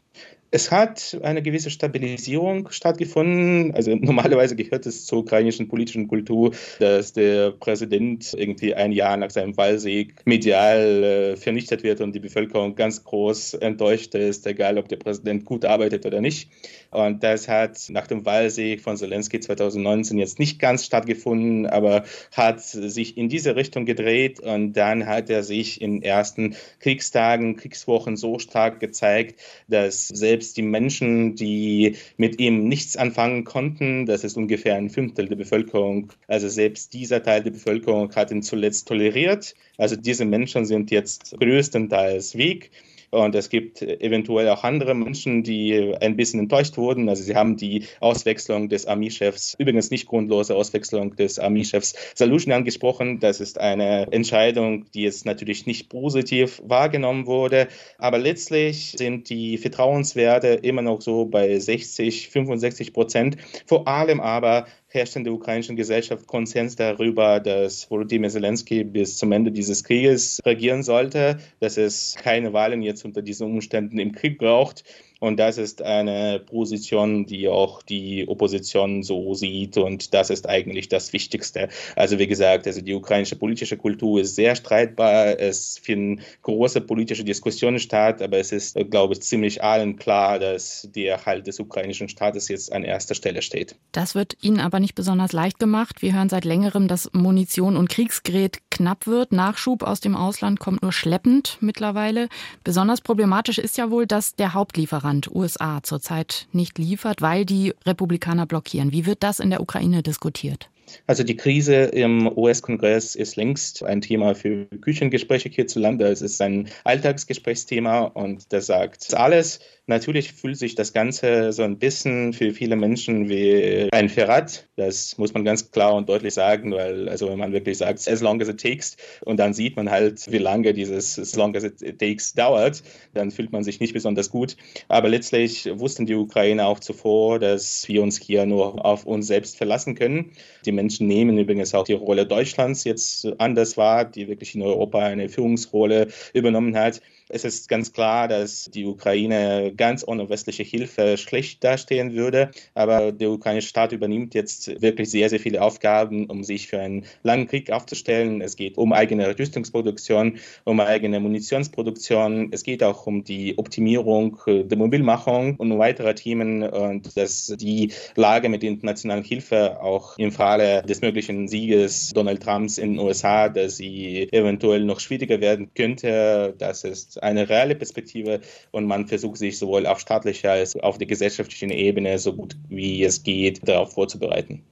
Es 0.52 0.72
hat 0.72 1.16
eine 1.22 1.42
gewisse 1.42 1.70
Stabilisierung 1.70 2.70
stattgefunden. 2.70 3.72
Also 3.74 3.94
normalerweise 4.00 4.56
gehört 4.56 4.84
es 4.86 5.06
zur 5.06 5.20
ukrainischen 5.20 5.68
politischen 5.68 6.08
Kultur, 6.08 6.52
dass 6.80 7.12
der 7.12 7.52
Präsident 7.52 8.34
irgendwie 8.34 8.74
ein 8.74 8.90
Jahr 8.90 9.16
nach 9.16 9.30
seinem 9.30 9.56
Wahlsieg 9.56 10.26
medial 10.26 11.04
äh, 11.04 11.36
vernichtet 11.36 11.84
wird 11.84 12.00
und 12.00 12.14
die 12.14 12.20
Bevölkerung 12.20 12.74
ganz 12.74 13.04
groß 13.04 13.54
enttäuscht 13.54 14.14
ist, 14.16 14.46
egal 14.46 14.78
ob 14.78 14.88
der 14.88 14.96
Präsident 14.96 15.44
gut 15.44 15.64
arbeitet 15.64 16.04
oder 16.04 16.20
nicht. 16.20 16.50
Und 16.90 17.22
das 17.22 17.46
hat 17.46 17.78
nach 17.88 18.08
dem 18.08 18.26
Wahlsieg 18.26 18.80
von 18.80 18.96
Zelensky 18.96 19.38
2019 19.38 20.18
jetzt 20.18 20.40
nicht 20.40 20.58
ganz 20.58 20.84
stattgefunden, 20.84 21.66
aber 21.66 22.04
hat 22.32 22.60
sich 22.60 23.16
in 23.16 23.28
diese 23.28 23.54
Richtung 23.54 23.86
gedreht 23.86 24.40
und 24.40 24.72
dann 24.72 25.06
hat 25.06 25.30
er 25.30 25.44
sich 25.44 25.80
in 25.80 26.02
ersten 26.02 26.56
Kriegstagen, 26.80 27.54
Kriegswochen 27.54 28.16
so 28.16 28.40
stark 28.40 28.80
gezeigt, 28.80 29.38
dass 29.68 30.08
selbst 30.08 30.39
selbst 30.40 30.56
die 30.56 30.62
Menschen, 30.62 31.34
die 31.34 31.96
mit 32.16 32.40
ihm 32.40 32.66
nichts 32.66 32.96
anfangen 32.96 33.44
konnten, 33.44 34.06
das 34.06 34.24
ist 34.24 34.38
ungefähr 34.38 34.74
ein 34.76 34.88
Fünftel 34.88 35.28
der 35.28 35.36
Bevölkerung, 35.36 36.14
also 36.28 36.48
selbst 36.48 36.94
dieser 36.94 37.22
Teil 37.22 37.42
der 37.42 37.50
Bevölkerung 37.50 38.10
hat 38.14 38.30
ihn 38.30 38.42
zuletzt 38.42 38.88
toleriert. 38.88 39.54
Also 39.76 39.96
diese 39.96 40.24
Menschen 40.24 40.64
sind 40.64 40.90
jetzt 40.90 41.36
größtenteils 41.38 42.38
weg. 42.38 42.70
Und 43.10 43.34
es 43.34 43.48
gibt 43.48 43.82
eventuell 43.82 44.48
auch 44.48 44.62
andere 44.62 44.94
Menschen, 44.94 45.42
die 45.42 45.94
ein 46.00 46.16
bisschen 46.16 46.40
enttäuscht 46.40 46.76
wurden. 46.76 47.08
Also 47.08 47.24
sie 47.24 47.34
haben 47.34 47.56
die 47.56 47.84
Auswechslung 47.98 48.68
des 48.68 48.86
Armeechefs, 48.86 49.54
übrigens 49.58 49.90
nicht 49.90 50.06
grundlose 50.06 50.54
Auswechslung 50.54 51.16
des 51.16 51.38
Armeechefs 51.38 51.94
Salushny 52.14 52.52
angesprochen. 52.52 53.18
Das 53.18 53.40
ist 53.40 53.58
eine 53.58 54.06
Entscheidung, 54.12 54.86
die 54.92 55.02
jetzt 55.02 55.26
natürlich 55.26 55.66
nicht 55.66 55.88
positiv 55.88 56.62
wahrgenommen 56.64 57.26
wurde. 57.26 57.68
Aber 57.98 58.18
letztlich 58.18 58.92
sind 58.96 59.28
die 59.28 59.58
Vertrauenswerte 59.58 60.48
immer 60.48 60.82
noch 60.82 61.00
so 61.00 61.26
bei 61.26 61.58
60, 61.58 62.28
65 62.30 62.92
Prozent. 62.92 63.36
Vor 63.66 63.88
allem 63.88 64.20
aber 64.20 64.66
herrscht 64.92 65.16
in 65.16 65.24
der 65.24 65.32
ukrainischen 65.32 65.76
Gesellschaft 65.76 66.26
Konsens 66.26 66.74
darüber, 66.74 67.38
dass 67.40 67.90
Volodymyr 67.90 68.28
Zelensky 68.28 68.82
bis 68.84 69.16
zum 69.16 69.30
Ende 69.32 69.52
dieses 69.52 69.84
Krieges 69.84 70.40
regieren 70.44 70.82
sollte, 70.82 71.38
dass 71.60 71.76
es 71.76 72.16
keine 72.16 72.52
Wahlen 72.52 72.82
jetzt 72.82 73.04
unter 73.04 73.22
diesen 73.22 73.46
Umständen 73.46 73.98
im 73.98 74.12
Krieg 74.12 74.38
braucht. 74.38 74.84
Und 75.20 75.36
das 75.38 75.58
ist 75.58 75.82
eine 75.82 76.40
Position, 76.40 77.26
die 77.26 77.46
auch 77.46 77.82
die 77.82 78.26
Opposition 78.26 79.02
so 79.02 79.34
sieht. 79.34 79.76
Und 79.76 80.14
das 80.14 80.30
ist 80.30 80.48
eigentlich 80.48 80.88
das 80.88 81.12
Wichtigste. 81.12 81.68
Also 81.94 82.18
wie 82.18 82.26
gesagt, 82.26 82.66
also 82.66 82.80
die 82.80 82.94
ukrainische 82.94 83.36
politische 83.36 83.76
Kultur 83.76 84.22
ist 84.22 84.34
sehr 84.34 84.56
streitbar. 84.56 85.38
Es 85.38 85.78
finden 85.78 86.22
große 86.42 86.80
politische 86.80 87.22
Diskussionen 87.22 87.78
statt. 87.78 88.22
Aber 88.22 88.38
es 88.38 88.50
ist, 88.50 88.78
glaube 88.90 89.12
ich, 89.12 89.20
ziemlich 89.20 89.62
allen 89.62 89.96
klar, 89.96 90.38
dass 90.38 90.88
der 90.94 91.12
Erhalt 91.16 91.46
des 91.46 91.60
ukrainischen 91.60 92.08
Staates 92.08 92.48
jetzt 92.48 92.72
an 92.72 92.82
erster 92.82 93.14
Stelle 93.14 93.42
steht. 93.42 93.76
Das 93.92 94.14
wird 94.14 94.38
Ihnen 94.40 94.60
aber 94.60 94.80
nicht 94.80 94.94
besonders 94.94 95.32
leicht 95.32 95.58
gemacht. 95.58 96.00
Wir 96.00 96.14
hören 96.14 96.30
seit 96.30 96.46
längerem, 96.46 96.88
dass 96.88 97.10
Munition 97.12 97.76
und 97.76 97.90
Kriegsgerät 97.90 98.58
knapp 98.70 99.06
wird. 99.06 99.32
Nachschub 99.32 99.82
aus 99.82 100.00
dem 100.00 100.16
Ausland 100.16 100.60
kommt 100.60 100.80
nur 100.80 100.92
schleppend 100.92 101.58
mittlerweile. 101.60 102.30
Besonders 102.64 103.02
problematisch 103.02 103.58
ist 103.58 103.76
ja 103.76 103.90
wohl, 103.90 104.06
dass 104.06 104.34
der 104.34 104.54
Hauptlieferant 104.54 105.09
Russland, 105.10 105.34
USA 105.34 105.82
zurzeit 105.82 106.46
nicht 106.52 106.78
liefert, 106.78 107.20
weil 107.20 107.44
die 107.44 107.74
Republikaner 107.84 108.46
blockieren. 108.46 108.92
Wie 108.92 109.06
wird 109.06 109.22
das 109.22 109.40
in 109.40 109.50
der 109.50 109.60
Ukraine 109.60 110.02
diskutiert? 110.02 110.68
Also 111.06 111.24
die 111.24 111.36
Krise 111.36 111.74
im 111.74 112.30
US-Kongress 112.36 113.14
ist 113.14 113.36
längst 113.36 113.82
ein 113.82 114.00
Thema 114.00 114.34
für 114.34 114.66
Küchengespräche 114.80 115.48
hierzulande. 115.48 116.06
Es 116.06 116.22
ist 116.22 116.40
ein 116.40 116.68
Alltagsgesprächsthema 116.84 118.04
und 118.04 118.52
das 118.52 118.66
sagt 118.66 119.14
alles. 119.14 119.60
Natürlich 119.86 120.32
fühlt 120.34 120.56
sich 120.56 120.76
das 120.76 120.92
Ganze 120.92 121.52
so 121.52 121.64
ein 121.64 121.78
bisschen 121.78 122.32
für 122.32 122.52
viele 122.52 122.76
Menschen 122.76 123.28
wie 123.28 123.88
ein 123.90 124.08
Verrat. 124.08 124.68
Das 124.76 125.18
muss 125.18 125.34
man 125.34 125.44
ganz 125.44 125.72
klar 125.72 125.94
und 125.94 126.08
deutlich 126.08 126.34
sagen, 126.34 126.70
weil 126.72 127.08
also 127.08 127.28
wenn 127.28 127.38
man 127.40 127.52
wirklich 127.52 127.78
sagt, 127.78 128.06
as 128.06 128.20
long 128.20 128.40
as 128.40 128.48
it 128.48 128.60
takes 128.60 128.96
und 129.24 129.38
dann 129.38 129.52
sieht 129.52 129.74
man 129.74 129.90
halt, 129.90 130.30
wie 130.30 130.38
lange 130.38 130.72
dieses 130.74 131.18
as 131.18 131.34
long 131.34 131.56
as 131.56 131.64
it 131.64 131.98
takes 131.98 132.34
dauert, 132.34 132.84
dann 133.14 133.32
fühlt 133.32 133.50
man 133.50 133.64
sich 133.64 133.80
nicht 133.80 133.92
besonders 133.92 134.30
gut. 134.30 134.56
Aber 134.86 135.08
letztlich 135.08 135.68
wussten 135.72 136.06
die 136.06 136.14
Ukrainer 136.14 136.68
auch 136.68 136.78
zuvor, 136.78 137.40
dass 137.40 137.88
wir 137.88 138.00
uns 138.00 138.20
hier 138.20 138.46
nur 138.46 138.84
auf 138.84 139.06
uns 139.06 139.26
selbst 139.26 139.56
verlassen 139.56 139.96
können. 139.96 140.30
Die 140.64 140.72
Menschen 140.80 141.08
nehmen 141.08 141.36
übrigens 141.36 141.74
auch 141.74 141.84
die 141.84 141.92
Rolle 141.92 142.24
Deutschlands 142.24 142.84
jetzt 142.84 143.28
anders 143.38 143.76
wahr, 143.76 144.06
die 144.06 144.28
wirklich 144.28 144.54
in 144.54 144.62
Europa 144.62 144.98
eine 144.98 145.28
Führungsrolle 145.28 146.08
übernommen 146.32 146.74
hat. 146.74 147.02
Es 147.32 147.44
ist 147.44 147.68
ganz 147.68 147.92
klar, 147.92 148.26
dass 148.26 148.70
die 148.72 148.84
Ukraine 148.84 149.72
ganz 149.76 150.06
ohne 150.06 150.28
westliche 150.28 150.64
Hilfe 150.64 151.16
schlecht 151.16 151.62
dastehen 151.62 152.14
würde. 152.14 152.50
Aber 152.74 153.12
der 153.12 153.30
ukrainische 153.30 153.68
Staat 153.68 153.92
übernimmt 153.92 154.34
jetzt 154.34 154.82
wirklich 154.82 155.10
sehr, 155.10 155.28
sehr 155.28 155.38
viele 155.38 155.62
Aufgaben, 155.62 156.26
um 156.26 156.42
sich 156.42 156.66
für 156.66 156.80
einen 156.80 157.06
langen 157.22 157.46
Krieg 157.46 157.70
aufzustellen. 157.70 158.40
Es 158.40 158.56
geht 158.56 158.76
um 158.78 158.92
eigene 158.92 159.38
Rüstungsproduktion, 159.38 160.38
um 160.64 160.80
eigene 160.80 161.20
Munitionsproduktion. 161.20 162.48
Es 162.52 162.64
geht 162.64 162.82
auch 162.82 163.06
um 163.06 163.22
die 163.22 163.56
Optimierung 163.58 164.38
der 164.46 164.76
Mobilmachung 164.76 165.56
und 165.56 165.78
weitere 165.78 166.14
Themen 166.14 166.62
und 166.64 167.16
dass 167.16 167.46
die 167.46 167.92
Lage 168.16 168.48
mit 168.48 168.62
der 168.62 168.70
internationalen 168.70 169.24
Hilfe 169.24 169.80
auch 169.80 170.18
im 170.18 170.32
Falle 170.32 170.82
des 170.82 171.00
möglichen 171.00 171.46
Sieges 171.46 172.10
Donald 172.12 172.42
Trumps 172.42 172.78
in 172.78 172.94
den 172.94 172.98
USA, 172.98 173.48
dass 173.48 173.76
sie 173.76 174.28
eventuell 174.32 174.84
noch 174.84 174.98
schwieriger 174.98 175.40
werden 175.40 175.70
könnte. 175.74 176.54
Das 176.58 176.84
ist 176.84 177.19
eine 177.22 177.48
reale 177.48 177.74
Perspektive 177.74 178.40
und 178.70 178.86
man 178.86 179.06
versucht 179.06 179.38
sich 179.38 179.58
sowohl 179.58 179.86
auf 179.86 180.00
staatlicher 180.00 180.52
als 180.52 180.76
auch 180.76 180.90
auf 180.90 180.98
der 180.98 181.06
gesellschaftlichen 181.06 181.70
Ebene 181.70 182.18
so 182.18 182.32
gut 182.32 182.56
wie 182.68 183.04
es 183.04 183.22
geht 183.22 183.66
darauf 183.66 183.92
vorzubereiten. 183.94 184.62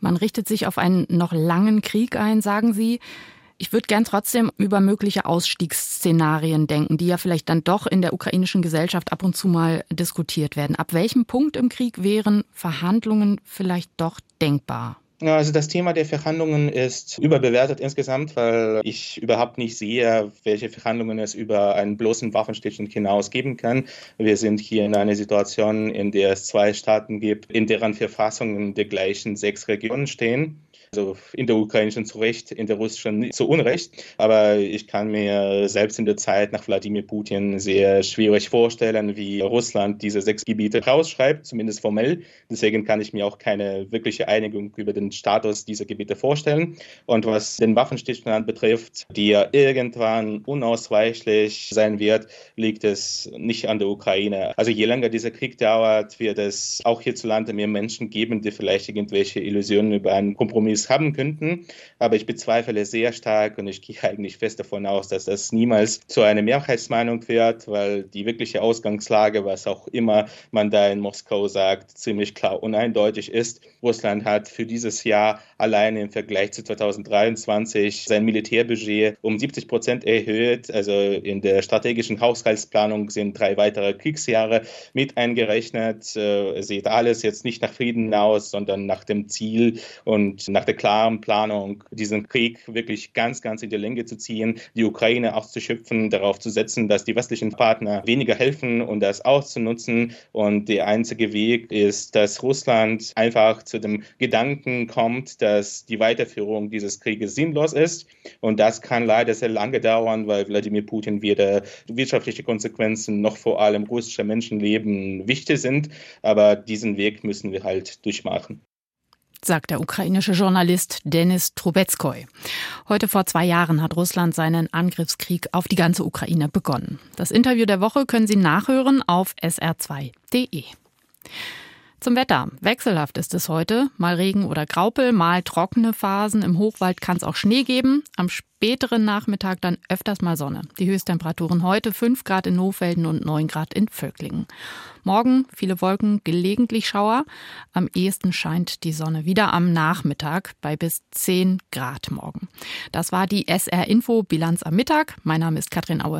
Man 0.00 0.16
richtet 0.16 0.46
sich 0.46 0.66
auf 0.66 0.76
einen 0.76 1.06
noch 1.08 1.32
langen 1.32 1.80
Krieg 1.80 2.16
ein, 2.16 2.42
sagen 2.42 2.74
Sie. 2.74 3.00
Ich 3.58 3.72
würde 3.72 3.86
gern 3.86 4.04
trotzdem 4.04 4.52
über 4.58 4.80
mögliche 4.80 5.24
Ausstiegsszenarien 5.24 6.66
denken, 6.66 6.98
die 6.98 7.06
ja 7.06 7.16
vielleicht 7.16 7.48
dann 7.48 7.64
doch 7.64 7.86
in 7.86 8.02
der 8.02 8.12
ukrainischen 8.12 8.60
Gesellschaft 8.60 9.12
ab 9.12 9.22
und 9.22 9.34
zu 9.34 9.48
mal 9.48 9.82
diskutiert 9.90 10.56
werden. 10.56 10.76
Ab 10.76 10.92
welchem 10.92 11.24
Punkt 11.24 11.56
im 11.56 11.70
Krieg 11.70 12.02
wären 12.02 12.44
Verhandlungen 12.52 13.40
vielleicht 13.44 13.90
doch 13.96 14.20
denkbar? 14.42 15.00
Also 15.20 15.50
das 15.50 15.68
Thema 15.68 15.94
der 15.94 16.04
Verhandlungen 16.04 16.68
ist 16.68 17.18
überbewertet 17.18 17.80
insgesamt, 17.80 18.36
weil 18.36 18.82
ich 18.84 19.16
überhaupt 19.22 19.56
nicht 19.56 19.78
sehe, 19.78 20.30
welche 20.44 20.68
Verhandlungen 20.68 21.18
es 21.18 21.34
über 21.34 21.74
einen 21.74 21.96
bloßen 21.96 22.34
Waffenstillstand 22.34 22.92
hinaus 22.92 23.30
geben 23.30 23.56
kann. 23.56 23.84
Wir 24.18 24.36
sind 24.36 24.60
hier 24.60 24.84
in 24.84 24.94
einer 24.94 25.14
Situation, 25.14 25.90
in 25.90 26.10
der 26.10 26.32
es 26.32 26.44
zwei 26.44 26.74
Staaten 26.74 27.20
gibt, 27.20 27.50
in 27.50 27.66
deren 27.66 27.94
Verfassungen 27.94 28.74
die 28.74 28.84
gleichen 28.84 29.36
sechs 29.36 29.68
Regionen 29.68 30.06
stehen. 30.06 30.60
Also 30.92 31.16
in 31.32 31.46
der 31.46 31.56
ukrainischen 31.56 32.06
zu 32.06 32.18
Recht, 32.18 32.52
in 32.52 32.66
der 32.66 32.76
russischen 32.76 33.30
zu 33.32 33.48
Unrecht. 33.48 33.92
Aber 34.18 34.56
ich 34.56 34.86
kann 34.86 35.10
mir 35.10 35.68
selbst 35.68 35.98
in 35.98 36.06
der 36.06 36.16
Zeit 36.16 36.52
nach 36.52 36.66
Wladimir 36.66 37.06
Putin 37.06 37.58
sehr 37.58 38.02
schwierig 38.02 38.48
vorstellen, 38.48 39.16
wie 39.16 39.40
Russland 39.40 40.02
diese 40.02 40.20
sechs 40.22 40.44
Gebiete 40.44 40.84
rausschreibt, 40.84 41.46
zumindest 41.46 41.80
formell. 41.80 42.22
Deswegen 42.50 42.84
kann 42.84 43.00
ich 43.00 43.12
mir 43.12 43.26
auch 43.26 43.38
keine 43.38 43.90
wirkliche 43.90 44.28
Einigung 44.28 44.72
über 44.76 44.92
den 44.92 45.12
Status 45.12 45.64
dieser 45.64 45.84
Gebiete 45.84 46.16
vorstellen. 46.16 46.76
Und 47.06 47.26
was 47.26 47.56
den 47.56 47.76
Waffenstillstand 47.76 48.46
betrifft, 48.46 49.06
der 49.14 49.50
irgendwann 49.52 50.38
unausweichlich 50.44 51.70
sein 51.72 51.98
wird, 51.98 52.26
liegt 52.56 52.84
es 52.84 53.30
nicht 53.36 53.68
an 53.68 53.78
der 53.78 53.88
Ukraine. 53.88 54.56
Also 54.56 54.70
je 54.70 54.84
länger 54.84 55.08
dieser 55.08 55.30
Krieg 55.30 55.58
dauert, 55.58 56.18
wird 56.20 56.38
es 56.38 56.80
auch 56.84 57.00
hierzulande 57.00 57.52
mehr 57.52 57.68
Menschen 57.68 58.10
geben, 58.10 58.42
die 58.42 58.50
vielleicht 58.50 58.88
irgendwelche 58.88 59.40
Illusionen 59.40 59.92
über 59.92 60.12
einen 60.12 60.34
Kompromiss 60.36 60.75
Kompromiss 60.76 60.90
haben 60.90 61.12
könnten. 61.12 61.66
Aber 61.98 62.16
ich 62.16 62.26
bezweifle 62.26 62.84
sehr 62.84 63.12
stark 63.12 63.58
und 63.58 63.66
ich 63.66 63.80
gehe 63.82 63.96
eigentlich 64.02 64.36
fest 64.36 64.60
davon 64.60 64.86
aus, 64.86 65.08
dass 65.08 65.24
das 65.24 65.52
niemals 65.52 66.00
zu 66.06 66.22
einer 66.22 66.42
Mehrheitsmeinung 66.42 67.26
wird, 67.28 67.68
weil 67.68 68.02
die 68.02 68.26
wirkliche 68.26 68.62
Ausgangslage, 68.62 69.44
was 69.44 69.66
auch 69.66 69.88
immer 69.88 70.26
man 70.50 70.70
da 70.70 70.88
in 70.88 71.00
Moskau 71.00 71.48
sagt, 71.48 71.96
ziemlich 71.96 72.34
klar 72.34 72.62
und 72.62 72.74
eindeutig 72.74 73.32
ist. 73.32 73.60
Russland 73.82 74.24
hat 74.24 74.48
für 74.48 74.66
dieses 74.66 75.04
Jahr 75.04 75.40
alleine 75.58 76.02
im 76.02 76.10
Vergleich 76.10 76.52
zu 76.52 76.62
2023 76.62 78.04
sein 78.04 78.24
Militärbudget 78.24 79.16
um 79.22 79.38
70 79.38 79.68
Prozent 79.68 80.04
erhöht. 80.04 80.70
Also 80.70 80.92
in 80.92 81.40
der 81.40 81.62
strategischen 81.62 82.20
Haushaltsplanung 82.20 83.10
sind 83.10 83.38
drei 83.38 83.56
weitere 83.56 83.94
Kriegsjahre 83.94 84.62
mit 84.92 85.16
eingerechnet. 85.16 86.14
Äh, 86.16 86.60
sieht 86.62 86.86
alles 86.86 87.22
jetzt 87.22 87.44
nicht 87.44 87.62
nach 87.62 87.72
Frieden 87.72 88.12
aus, 88.12 88.50
sondern 88.50 88.86
nach 88.86 89.04
dem 89.04 89.28
Ziel 89.28 89.80
und 90.04 90.48
nach 90.48 90.65
der 90.66 90.76
klaren 90.76 91.20
Planung, 91.20 91.84
diesen 91.90 92.28
Krieg 92.28 92.60
wirklich 92.66 93.12
ganz, 93.12 93.42
ganz 93.42 93.62
in 93.62 93.70
die 93.70 93.76
Länge 93.76 94.04
zu 94.04 94.16
ziehen, 94.16 94.60
die 94.74 94.84
Ukraine 94.84 95.34
auszuschöpfen, 95.34 96.10
darauf 96.10 96.38
zu 96.38 96.50
setzen, 96.50 96.88
dass 96.88 97.04
die 97.04 97.16
westlichen 97.16 97.50
Partner 97.50 98.02
weniger 98.06 98.34
helfen 98.34 98.80
und 98.80 99.00
das 99.00 99.20
auszunutzen. 99.22 100.14
Und 100.32 100.68
der 100.68 100.86
einzige 100.86 101.32
Weg 101.32 101.70
ist, 101.72 102.14
dass 102.14 102.42
Russland 102.42 103.12
einfach 103.16 103.62
zu 103.62 103.78
dem 103.78 104.02
Gedanken 104.18 104.86
kommt, 104.86 105.42
dass 105.42 105.84
die 105.86 106.00
Weiterführung 106.00 106.70
dieses 106.70 107.00
Krieges 107.00 107.34
sinnlos 107.34 107.72
ist. 107.72 108.06
Und 108.40 108.60
das 108.60 108.82
kann 108.82 109.06
leider 109.06 109.34
sehr 109.34 109.48
lange 109.48 109.80
dauern, 109.80 110.26
weil 110.26 110.48
Wladimir 110.48 110.84
Putin 110.84 111.22
weder 111.22 111.62
wirtschaftliche 111.88 112.42
Konsequenzen 112.42 113.20
noch 113.20 113.36
vor 113.36 113.60
allem 113.60 113.84
russische 113.84 114.24
Menschenleben 114.24 115.26
wichtig 115.28 115.60
sind. 115.60 115.88
Aber 116.22 116.56
diesen 116.56 116.96
Weg 116.96 117.24
müssen 117.24 117.52
wir 117.52 117.64
halt 117.64 118.04
durchmachen 118.04 118.60
sagt 119.46 119.70
der 119.70 119.80
ukrainische 119.80 120.32
Journalist 120.32 121.00
Denis 121.04 121.54
Trubetskoy. 121.54 122.26
Heute 122.88 123.08
vor 123.08 123.26
zwei 123.26 123.44
Jahren 123.44 123.82
hat 123.82 123.96
Russland 123.96 124.34
seinen 124.34 124.72
Angriffskrieg 124.72 125.48
auf 125.52 125.68
die 125.68 125.76
ganze 125.76 126.04
Ukraine 126.04 126.48
begonnen. 126.48 126.98
Das 127.16 127.30
Interview 127.30 127.66
der 127.66 127.80
Woche 127.80 128.06
können 128.06 128.26
Sie 128.26 128.36
nachhören 128.36 129.02
auf 129.06 129.34
sr2.de. 129.42 130.64
Zum 132.06 132.14
Wetter. 132.14 132.46
Wechselhaft 132.60 133.18
ist 133.18 133.34
es 133.34 133.48
heute. 133.48 133.90
Mal 133.96 134.14
Regen 134.14 134.44
oder 134.44 134.64
Graupel, 134.64 135.10
mal 135.10 135.42
trockene 135.42 135.92
Phasen. 135.92 136.42
Im 136.42 136.56
Hochwald 136.56 137.00
kann 137.00 137.16
es 137.16 137.24
auch 137.24 137.34
Schnee 137.34 137.64
geben. 137.64 138.04
Am 138.14 138.28
späteren 138.28 139.04
Nachmittag 139.04 139.60
dann 139.60 139.76
öfters 139.88 140.20
mal 140.20 140.36
Sonne. 140.36 140.62
Die 140.78 140.86
Höchsttemperaturen 140.86 141.64
heute 141.64 141.92
5 141.92 142.22
Grad 142.22 142.46
in 142.46 142.54
Nohfelden 142.54 143.06
und 143.06 143.24
9 143.24 143.48
Grad 143.48 143.74
in 143.74 143.88
Völklingen. 143.88 144.46
Morgen 145.02 145.46
viele 145.52 145.80
Wolken, 145.80 146.20
gelegentlich 146.22 146.88
Schauer. 146.88 147.24
Am 147.72 147.88
ehesten 147.92 148.32
scheint 148.32 148.84
die 148.84 148.92
Sonne 148.92 149.24
wieder 149.24 149.52
am 149.52 149.72
Nachmittag 149.72 150.52
bei 150.60 150.76
bis 150.76 151.02
10 151.10 151.58
Grad 151.72 152.12
morgen. 152.12 152.46
Das 152.92 153.10
war 153.10 153.26
die 153.26 153.48
SR 153.48 153.88
Info 153.88 154.22
Bilanz 154.22 154.62
am 154.62 154.76
Mittag. 154.76 155.16
Mein 155.24 155.40
Name 155.40 155.58
ist 155.58 155.72
Katrin 155.72 156.02
Aue. 156.04 156.14